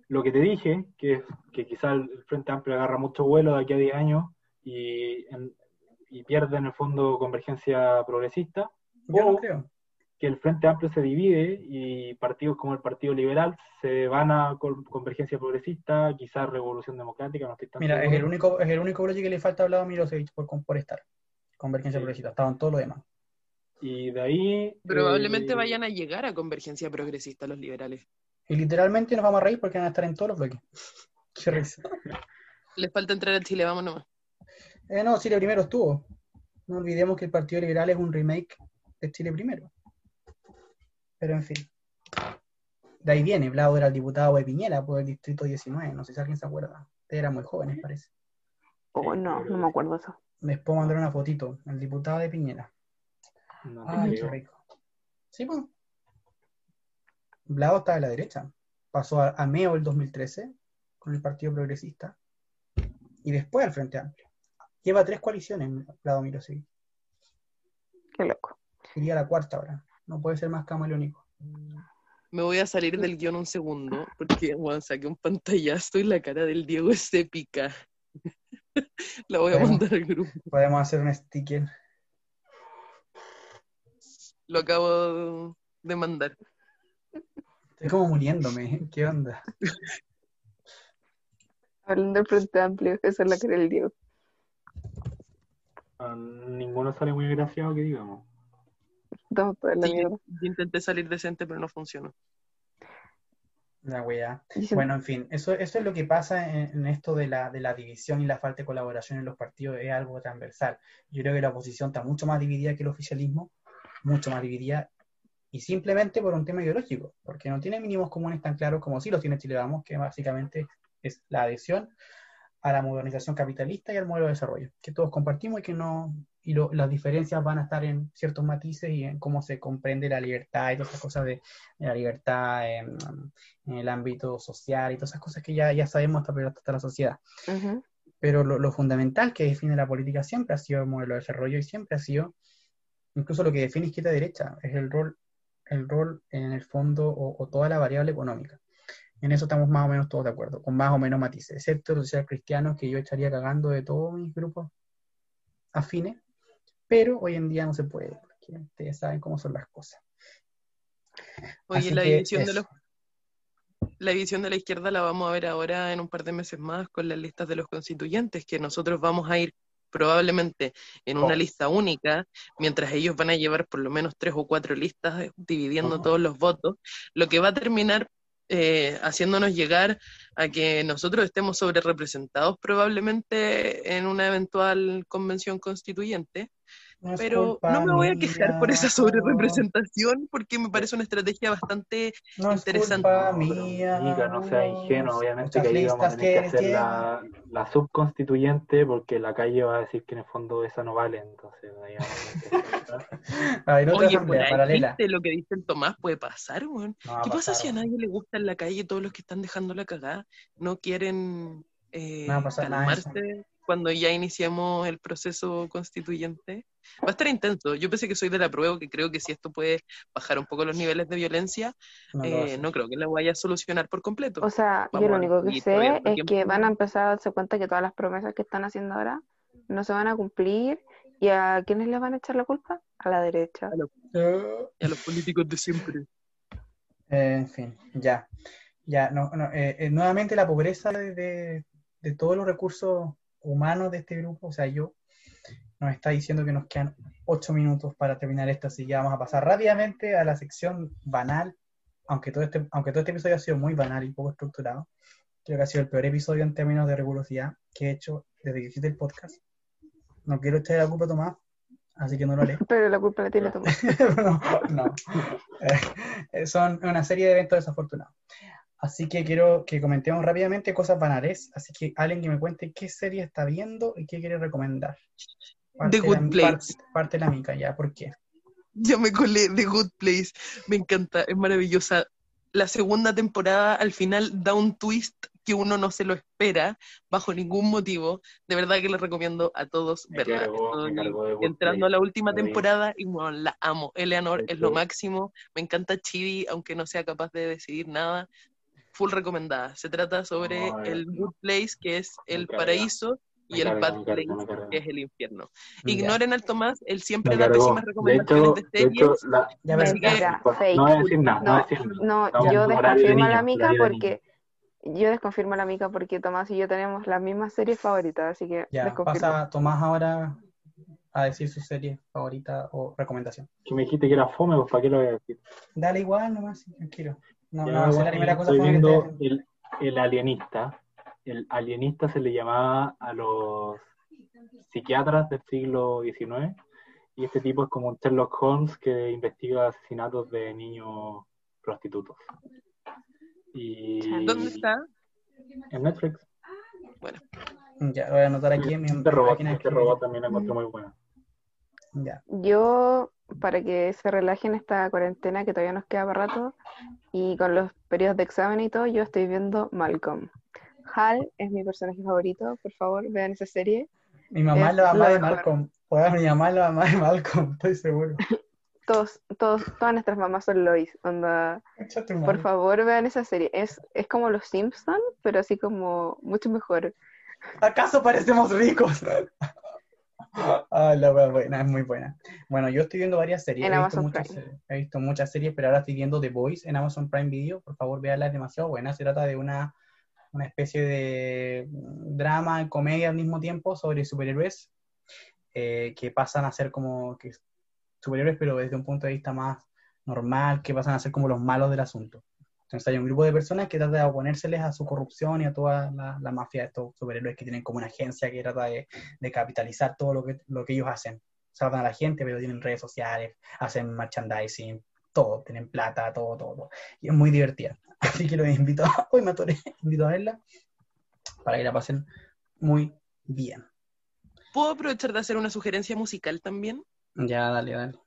[0.08, 3.72] Lo que te dije, que que quizá el Frente Amplio agarra mucho vuelo de aquí
[3.72, 4.24] a 10 años
[4.62, 5.52] y, en-
[6.10, 8.70] y pierde en el fondo convergencia progresista,
[9.08, 9.64] Yo no o creo.
[10.18, 14.56] Que el Frente Amplio se divide y partidos como el Partido Liberal se van a
[14.58, 18.78] con- convergencia progresista, quizás revolución democrática, no estoy tan Mira, es el único, es el
[18.78, 21.02] único bloque que le falta hablar a Milosevic por, por estar.
[21.58, 22.02] Convergencia Sí.
[22.02, 23.02] progresista, estaban todos los demás.
[23.82, 24.80] Y de ahí...
[24.84, 28.06] Probablemente eh, vayan a llegar a convergencia progresista los liberales.
[28.48, 30.60] Y literalmente nos vamos a reír porque van a estar en todos los bloques.
[31.34, 31.82] Qué risa.
[32.76, 34.04] Les falta entrar al Chile, vamos nomás.
[34.88, 36.06] Eh, no, Chile primero estuvo.
[36.68, 38.56] No olvidemos que el Partido Liberal es un remake
[39.00, 39.70] de Chile primero.
[41.18, 41.56] Pero en fin.
[43.00, 46.12] De ahí viene, Blau era el diputado de Piñera por el distrito 19, no sé
[46.12, 46.88] si alguien se acuerda.
[47.08, 48.08] Era muy jóvenes, parece.
[48.92, 50.16] Oh, no, no me acuerdo eso.
[50.40, 52.72] Les puedo mandar una fotito, el diputado de Piñera.
[53.64, 54.52] no Ay, qué rico.
[55.30, 55.60] Sí, pues.
[57.44, 58.50] Blau estaba de la derecha.
[58.90, 60.52] Pasó a, a Meo el 2013
[60.98, 62.18] con el Partido Progresista.
[63.22, 64.28] Y después al Frente Amplio.
[64.82, 66.66] Lleva tres coaliciones, Blau Mirosevic.
[68.16, 68.58] Qué loco.
[68.94, 69.84] Iría a la cuarta ahora.
[70.06, 71.26] No puede ser más camaleónico.
[72.30, 76.20] Me voy a salir del guion un segundo, porque bueno, saqué un pantallazo y la
[76.20, 77.74] cara del Diego es épica.
[79.28, 80.30] La voy a mandar al grupo.
[80.50, 81.66] Podemos hacer un sticker.
[84.48, 86.36] Lo acabo de mandar.
[87.70, 88.88] Estoy como muriéndome.
[88.92, 89.42] ¿Qué onda?
[91.84, 93.92] Hablando del Frente Amplio, esa es la cara del Diego.
[95.98, 98.24] Ah, ninguno sale muy agraciado que digamos.
[99.30, 100.16] Estamos todos en la Sí, mierda.
[100.26, 102.14] yo intenté salir decente, pero no funcionó.
[104.74, 107.60] Bueno, en fin, eso, eso es lo que pasa en, en esto de la, de
[107.60, 110.78] la división y la falta de colaboración en los partidos, es algo transversal.
[111.08, 113.52] Yo creo que la oposición está mucho más dividida que el oficialismo,
[114.02, 114.90] mucho más dividida,
[115.52, 119.10] y simplemente por un tema ideológico, porque no tiene mínimos comunes tan claros como sí
[119.10, 120.66] los tiene Chile Vamos, que básicamente
[121.00, 121.88] es la adhesión
[122.62, 126.12] a la modernización capitalista y al modelo de desarrollo, que todos compartimos y que no,
[126.46, 130.08] y lo- las diferencias van a estar en ciertos matices y en cómo se comprende
[130.08, 131.42] la libertad y todas esas cosas de,
[131.78, 132.96] de la libertad en,
[133.66, 136.80] en el ámbito social y todas esas cosas que ya, ya sabemos hasta, hasta la
[136.80, 137.18] sociedad.
[137.48, 137.82] Ujú.
[138.18, 141.58] pero lo, lo fundamental que define la política siempre ha sido el modelo de desarrollo
[141.58, 142.34] y siempre ha sido,
[143.14, 145.18] incluso lo que define izquierda-derecha, es el rol,
[145.66, 148.58] el rol en el fondo o, o toda la variable económica.
[149.20, 151.94] En eso estamos más o menos todos de acuerdo, con más o menos matices, excepto
[151.94, 154.70] los sociales cristianos que yo estaría cagando de todos mis grupos
[155.72, 156.16] afines,
[156.86, 160.00] pero hoy en día no se puede, porque ustedes saben cómo son las cosas.
[161.66, 162.64] Oye, Así la división de los
[163.98, 166.58] la división de la izquierda la vamos a ver ahora en un par de meses
[166.58, 169.54] más con las listas de los constituyentes, que nosotros vamos a ir
[169.90, 170.72] probablemente
[171.06, 171.36] en una Oh.
[171.36, 172.24] lista única,
[172.58, 176.02] mientras ellos van a llevar por lo menos tres o cuatro listas eh, dividiendo Oh.
[176.02, 176.76] todos los votos,
[177.14, 178.08] lo que va a terminar
[178.48, 179.98] eh, haciéndonos llegar
[180.36, 186.50] a que nosotros estemos sobre representados probablemente en una eventual convención constituyente.
[187.00, 191.04] No Pero no me voy a quejar por esa mía, sobrerepresentación porque me parece una
[191.04, 193.02] estrategia bastante No es interesante.
[193.02, 194.00] culpa No, pero, mía.
[194.00, 197.70] Mica, no sea ingenuo, obviamente que ahí vamos a tener que que hacer la, la
[197.70, 201.70] subconstituyente porque la calle va a decir que en el fondo esa no vale, entonces
[201.84, 202.86] ahí vamos
[203.66, 204.88] a Oye, por ahí, paralela.
[204.88, 205.96] ¿viste lo que dice el Tomás?
[206.00, 206.96] Puede pasar, weón.
[207.04, 209.42] No ¿Qué pasa si a nadie le gusta en la calle todos los que están
[209.42, 210.26] dejando la cagada
[210.56, 212.26] no quieren eh,
[212.56, 216.64] calmarse cuando ya iniciemos el proceso constituyente?
[217.02, 217.74] Va a estar intenso.
[217.74, 219.80] Yo pensé que soy de la prueba, que creo que si esto puede
[220.14, 221.74] bajar un poco los niveles de violencia,
[222.14, 224.40] No lo a eh, no creo que la vaya a solucionar por completo.
[224.44, 227.08] O sea, yo Vamos lo a único que sé es que van a empezar a
[227.10, 229.20] darse cuenta que todas las promesas que están haciendo ahora
[229.68, 230.78] no se van a cumplir.
[231.18, 232.80] ¿Y a quiénes les van a echar la culpa?
[232.98, 233.70] A la derecha.
[234.12, 236.04] Eh, Y a los políticos de siempre.
[237.08, 238.28] en fin, ya.
[238.84, 241.64] Ya, no, no, eh, eh, nuevamente la pobreza de, de-
[242.00, 243.14] de todos los recursos
[243.46, 244.94] humanos de este grupo, o sea, yo,
[245.80, 246.94] nos está diciendo que nos quedan
[247.24, 251.56] ocho minutos para terminar esto, así que vamos a pasar rápidamente a la sección banal,
[252.08, 254.88] aunque todo este, aunque todo este episodio ha sido muy banal y poco estructurado.
[255.44, 258.60] Creo que ha sido el peor episodio en términos de rigurosidad que he hecho desde
[258.60, 259.36] que hiciste el podcast.
[260.24, 261.36] No quiero echarle la culpa a Tomás,
[261.94, 262.58] así que no lo haré.
[262.68, 263.78] Pero la culpa la tiene Tomás.
[264.16, 264.40] no,
[264.70, 264.94] no.
[266.32, 268.14] Eh, son una serie de eventos desafortunados.
[268.78, 271.50] Así que quiero que comentemos rápidamente cosas banales.
[271.54, 274.96] Así que alguien que me cuente qué serie está viendo y qué quiere recomendar.
[275.90, 276.74] The Good la, Place.
[276.74, 278.12] Parte, parte la mica, ya, ¿por qué?
[278.74, 280.32] Ya me colé The Good Place.
[280.68, 282.06] Me encanta, es maravillosa.
[282.52, 287.32] La segunda temporada al final da un twist que uno no se lo espera bajo
[287.32, 288.20] ningún motivo.
[288.48, 290.40] De verdad que les recomiendo a todos Me verla.
[290.40, 293.92] cargó, me Estoy cargó de Good entrando a la última temporada y bueno, la amo.
[293.94, 295.32] Eleanor es lo máximo.
[295.54, 298.28] Me encanta Chibi, aunque no sea capaz de decidir nada.
[298.96, 299.76] Full recomendada.
[299.76, 303.78] Se trata sobre No, el Good Place, que es me el paraíso, y me el
[303.80, 305.50] Bad me Place, me que es el infierno.
[305.84, 305.92] Ya.
[305.92, 309.24] Ignoren al Tomás, él siempre Me da pésimas De recomendaciones hecho, de, de hecho series.
[309.24, 310.80] la, Ya, Así que- Mentira, no fake.
[310.80, 312.30] voy a decir nada, no voy a No, decir nada.
[312.32, 314.22] No, yo de desconfirmo a la mica de porque
[314.82, 318.48] yo desconfirmo a la mica porque Tomás y yo tenemos las mismas series favoritas, así
[318.48, 319.20] que Ya, desconfirmo.
[319.20, 320.34] pasa Tomás ahora
[321.12, 323.46] a decir su serie favorita o recomendación.
[323.64, 325.38] Que me dijiste que era fome, pues ¿para qué lo voy a decir?
[325.74, 327.18] Dale igual nomás, tranquilo.
[327.50, 329.46] No, Ya, no va a ser la bueno, primera cosa estoy viendo te- el,
[329.80, 330.80] el alienista.
[331.24, 333.80] El alienista se le llamaba a los
[334.72, 336.54] psiquiatras del siglo XIX
[337.16, 341.24] y este tipo es como un Sherlock Holmes que investiga asesinatos de niños
[341.62, 342.16] prostitutos.
[343.54, 344.76] Y ¿Dónde está?
[345.70, 346.20] En Netflix.
[347.80, 350.64] Ya, lo voy a anotar aquí en mi Este robot, este robot también encontré muy
[350.64, 350.94] bueno.
[351.94, 352.22] Ya.
[352.26, 356.54] Yo, para que se relajen esta cuarentena que todavía nos queda para rato,
[357.12, 360.28] y con los periodos de examen y todo, yo estoy viendo Malcolm.
[360.94, 363.88] Hal es mi personaje favorito, por favor, vean esa serie.
[364.30, 365.36] Mi mamá Es es la mamá lo de mejor.
[365.36, 365.70] Malcolm.
[365.88, 368.16] Pues, mi mamá es la mamá de Malcolm, estoy seguro.
[368.86, 371.60] Todos, todos, todas nuestras mamás son Lois, onda.
[372.24, 373.50] Por favor, vean esa serie.
[373.52, 376.94] Es, es como Los Simpsons, pero así como mucho mejor.
[377.60, 379.02] ¿Acaso parecemos ricos?
[380.36, 382.16] Ah, la wea buena, es muy buena.
[382.48, 383.66] Bueno, yo estoy viendo varias series.
[383.66, 384.36] En he, visto muchas,
[384.68, 387.60] he visto muchas series, pero ahora estoy viendo The Voice en Amazon Prime Video.
[387.60, 388.92] Por favor, véanla, es demasiado buena.
[388.92, 389.74] Se trata de una,
[390.32, 394.70] una especie de drama y comedia al mismo tiempo sobre superhéroes
[395.54, 397.32] eh, que pasan a ser como que
[398.00, 399.64] superhéroes, pero desde un punto de vista más
[400.04, 402.22] normal, que pasan a ser como los malos del asunto.
[402.66, 405.52] Entonces hay un grupo de personas que trata de oponérseles a su corrupción y a
[405.52, 408.88] toda la, la mafia de estos superhéroes que tienen como una agencia que trata de,
[409.20, 411.22] de capitalizar todo lo que, lo que ellos hacen.
[411.52, 416.54] Salvan a la gente, pero tienen redes sociales, hacen merchandising, todo, tienen plata, todo, todo,
[416.56, 416.70] todo.
[417.00, 417.78] Y es muy divertida.
[418.00, 420.40] Así que los invito a, hoy me atoré, invito a verla
[421.44, 422.04] para que la pasen
[422.58, 422.92] muy
[423.24, 423.64] bien.
[424.52, 426.82] ¿Puedo aprovechar de hacer una sugerencia musical también?
[427.14, 427.98] Ya, dale, dale.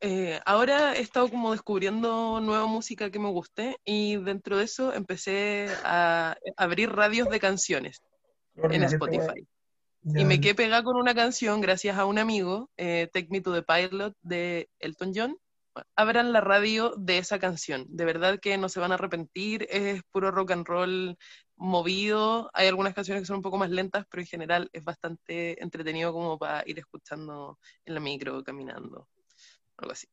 [0.00, 4.92] Eh, ahora he estado como descubriendo nueva música que me guste y dentro de eso
[4.92, 8.02] empecé a abrir radios de canciones.
[8.56, 9.46] en Spotify.
[10.04, 13.54] Y me quedé pegada con una canción gracias a un amigo, eh, Take Me to
[13.54, 15.38] the Pilot de Elton John.
[15.96, 17.86] Abran la radio de esa canción.
[17.88, 19.66] De verdad que no se van a arrepentir.
[19.70, 21.16] Es puro rock and roll
[21.56, 22.50] movido.
[22.52, 26.12] Hay algunas canciones que son un poco más lentas, pero en general es bastante entretenido
[26.12, 29.08] como para ir escuchando en la micro, caminando.
[29.78, 30.06] Algo así.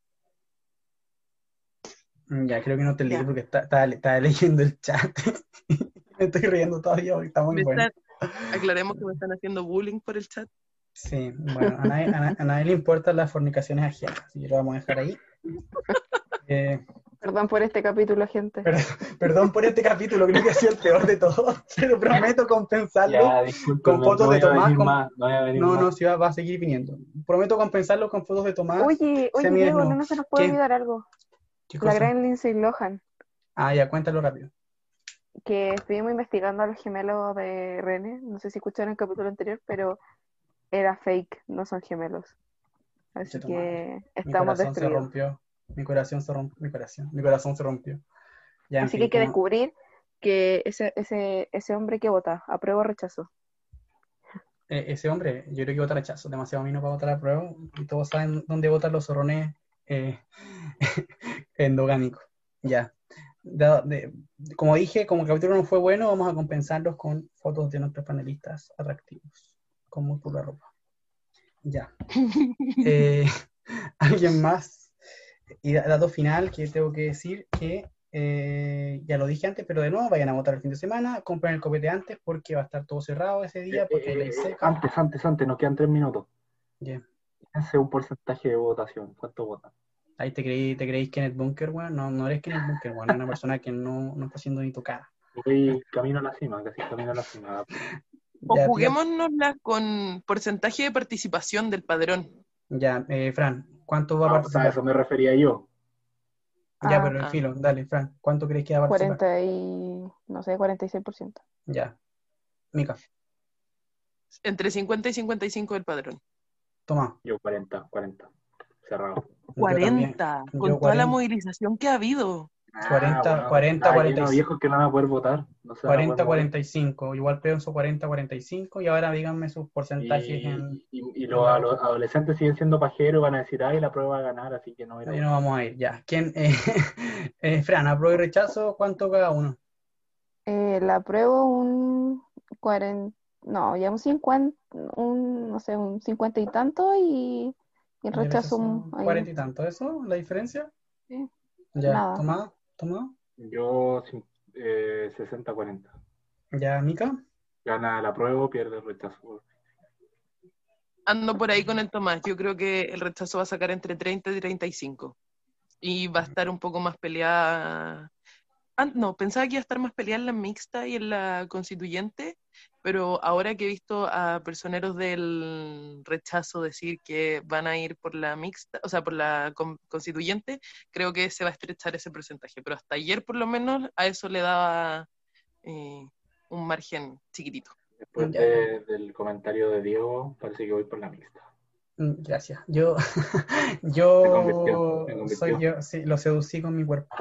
[2.27, 5.11] Mm, ya, creo que no te leí porque estaba leyendo el chat.
[6.19, 7.83] me estoy riendo todavía porque está muy bueno.
[8.53, 10.47] Aclaremos que me están haciendo bullying por el chat.
[10.93, 14.99] Sí, bueno, a nadie, le importan las fornicaciones ajenas, así que lo vamos a dejar
[14.99, 15.17] ahí.
[16.47, 16.85] Eh,
[17.21, 18.63] perdón por este capítulo, gente.
[19.19, 23.19] Perdón, por este capítulo, creo que ha sido el peor de todos, pero prometo compensarlo
[23.83, 24.73] con fotos de Tomás.
[24.73, 26.97] no, no, sí va, a seguir viniendo.
[27.25, 28.81] Prometo compensarlo con fotos de Tomás.
[28.83, 31.05] Oye, oye, Diego, no, se nos puede olvidar algo.
[31.79, 33.01] La gran Lindsay Lohan.
[33.55, 34.49] Ah, ya, cuéntalo rápido
[35.45, 39.59] que estuvimos investigando a los gemelos de René, no sé si escucharon el capítulo anterior,
[39.65, 39.97] pero
[40.69, 42.35] era fake, no son gemelos.
[43.13, 44.93] Así que estamos mi destruidos.
[44.93, 45.41] Se rompió.
[45.75, 47.99] Mi corazón se rompió, mi corazón, mi corazón se rompió.
[48.79, 49.73] Así que hay que descubrir
[50.19, 53.31] que ese, ese, ese hombre que vota, apruebo o rechazo.
[54.69, 57.85] E, ese hombre, yo creo que vota rechazo, demasiado vino para votar a prueba, y
[57.85, 59.53] todos saben dónde votan los zorrones
[59.87, 60.19] eh,
[61.57, 62.23] endogámicos.
[62.61, 62.93] Ya
[64.55, 68.05] como dije, como el capítulo no fue bueno, vamos a compensarlos con fotos de nuestros
[68.05, 69.31] panelistas atractivos,
[69.89, 70.71] con muy poca ropa.
[71.63, 71.93] Ya.
[72.85, 73.25] Eh,
[73.99, 74.80] ¿Alguien más?
[75.61, 79.89] Y dato final que tengo que decir que eh, ya lo dije antes, pero de
[79.89, 82.65] nuevo, vayan a votar el fin de semana, compren el copete antes porque va a
[82.65, 83.87] estar todo cerrado ese día.
[83.89, 86.27] Porque eh, Antes, antes, antes, nos quedan tres minutos.
[86.79, 87.01] Yeah.
[87.53, 89.13] Hace un porcentaje de votación.
[89.15, 89.71] ¿Cuánto votan?
[90.17, 91.95] Ahí te creí, te creéis Kenneth Bunker, weón.
[91.95, 93.09] No, no eres Kenneth Bunker, weón.
[93.09, 95.09] Es una persona que no, no está siendo ni tocada.
[95.45, 97.63] Voy camino a la cima, casi camino a la cima.
[98.47, 102.29] O juguémonosla con porcentaje de participación del padrón.
[102.69, 104.67] Ya, eh, Fran, ¿cuánto va a participar?
[104.67, 105.67] a eso me refería yo.
[106.81, 107.29] Ya, ah, pero en ah.
[107.29, 109.17] filo, dale, Fran, ¿cuánto crees que va a participar?
[109.17, 111.33] 40 y, no sé, 46%.
[111.65, 111.97] Ya.
[112.71, 112.95] Mica.
[114.43, 116.21] Entre 50 y 55 del padrón.
[116.85, 117.19] Toma.
[117.21, 118.29] Yo 40, 40.
[118.87, 119.25] Cerrado.
[119.57, 122.49] 40, con toda la movilización que ha habido.
[122.87, 124.31] 40, 40, 45.
[124.31, 125.45] viejos que no van a poder votar.
[125.81, 127.15] 40, 45.
[127.15, 128.81] Igual pienso 40, 45.
[128.81, 130.27] Y ahora díganme sus porcentajes.
[130.27, 130.83] Y, en...
[130.91, 134.53] y, los, adolescentes siguen siendo pajeros, van a decir, ay, la prueba va a ganar,
[134.53, 134.99] así que no.
[134.99, 136.03] Ahí no vamos a ir, ya.
[136.05, 136.31] ¿Quién?
[136.35, 136.55] Eh,
[137.41, 139.57] eh, Fran, apruebo y rechazo, ¿cuánto cada uno?
[140.45, 142.23] Eh, la apruebo un
[142.59, 143.15] 40.
[143.43, 144.55] No, ya un 50,
[144.95, 147.55] un, no sé, un 50 y tanto y
[148.03, 148.57] y el rechazo.
[148.57, 150.03] Un, cuarenta y tanto, ¿eso?
[150.05, 150.71] ¿La diferencia?
[151.07, 151.29] Sí.
[151.73, 152.51] Ya, toma,
[153.37, 154.03] Yo
[154.53, 155.89] eh, 60-40.
[156.51, 157.15] Ya, Mica.
[157.63, 159.43] Gana la prueba, pierde el rechazo.
[161.05, 162.21] Ando por ahí con el Tomás.
[162.25, 165.17] Yo creo que el rechazo va a sacar entre 30 y 35.
[165.79, 168.11] Y va a estar un poco más peleada.
[168.77, 171.45] Ah, no, pensaba que iba a estar más peleada en la mixta y en la
[171.49, 172.37] constituyente,
[172.81, 178.15] pero ahora que he visto a personeros del rechazo decir que van a ir por
[178.15, 179.53] la mixta, o sea, por la
[179.87, 180.59] constituyente,
[180.91, 182.61] creo que se va a estrechar ese porcentaje.
[182.63, 185.07] Pero hasta ayer, por lo menos, a eso le daba
[185.63, 186.07] eh,
[186.49, 187.71] un margen chiquitito.
[187.99, 191.50] Después del comentario de Diego, parece que voy por la mixta.
[192.01, 192.59] Mm, gracias.
[192.65, 192.95] Yo,
[193.83, 195.05] yo
[195.37, 197.15] soy yo, sí, lo seducí con mi cuerpo.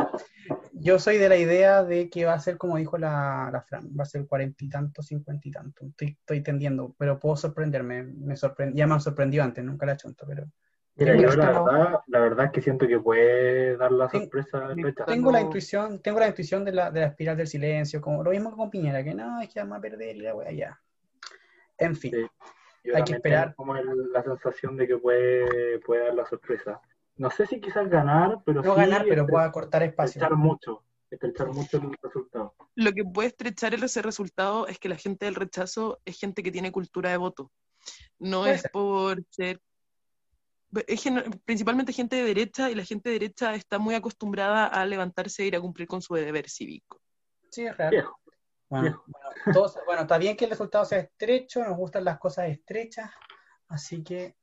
[0.72, 3.90] Yo soy de la idea de que va a ser como dijo la, la Fran,
[3.98, 5.84] va a ser cuarenta y tanto, cincuenta y tanto.
[5.84, 8.04] Estoy, estoy tendiendo, pero puedo sorprenderme.
[8.04, 10.46] Me sorprend, ya me han sorprendido antes, nunca la he hecho pero.
[10.96, 14.74] Mira, yo la verdad, la verdad es que siento que puede dar la sorpresa.
[15.06, 18.30] Tengo, la intuición, tengo la intuición de la, de la espiral del silencio, como lo
[18.30, 20.80] mismo con Piñera, que no, es que vamos a perder y la wea ya.
[21.78, 22.12] En fin,
[22.84, 23.54] hay que esperar.
[23.54, 26.80] como la sensación de que puede, puede dar la sorpresa
[27.20, 30.22] no sé si quizás ganar, pero no ganar, pero pueda cortar espacio.
[30.22, 32.54] Estrechar mucho, estrechar mucho el resultado.
[32.76, 36.50] Lo que puede estrechar ese resultado es que la gente del rechazo es gente que
[36.50, 37.52] tiene cultura de voto.
[38.18, 39.60] No es por ser
[40.86, 41.04] es
[41.44, 45.46] principalmente gente de derecha y la gente de derecha está muy acostumbrada a levantarse e
[45.46, 47.02] ir a cumplir con su deber cívico.
[47.50, 48.06] Sí, es real.
[48.70, 49.02] Bueno,
[49.84, 53.10] bueno, está bien que el resultado sea estrecho, nos gustan las cosas estrechas,
[53.66, 54.36] así que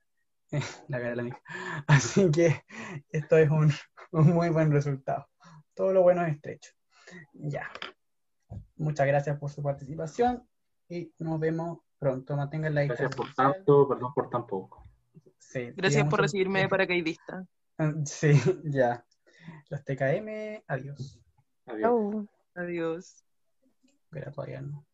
[0.90, 1.42] la cara de la
[1.88, 2.66] Así que
[3.10, 3.72] esto es un,
[4.12, 5.28] muy buen resultado.
[5.74, 6.74] Todo lo bueno es estrecho.
[7.34, 7.70] Ya.
[8.76, 10.46] Muchas gracias por su participación
[10.90, 12.36] y nos vemos pronto.
[12.36, 14.84] Mantengan la Gracias por tanto, perdón por tan poco.
[15.38, 17.46] Sí, gracias por recibirme de paracaidista.
[18.06, 18.32] Sí,
[18.66, 19.06] ya.
[19.70, 21.22] Los TKM, adiós.
[21.66, 22.26] Adiós.
[22.56, 23.27] Adiós.
[24.10, 24.87] Pero todavía no.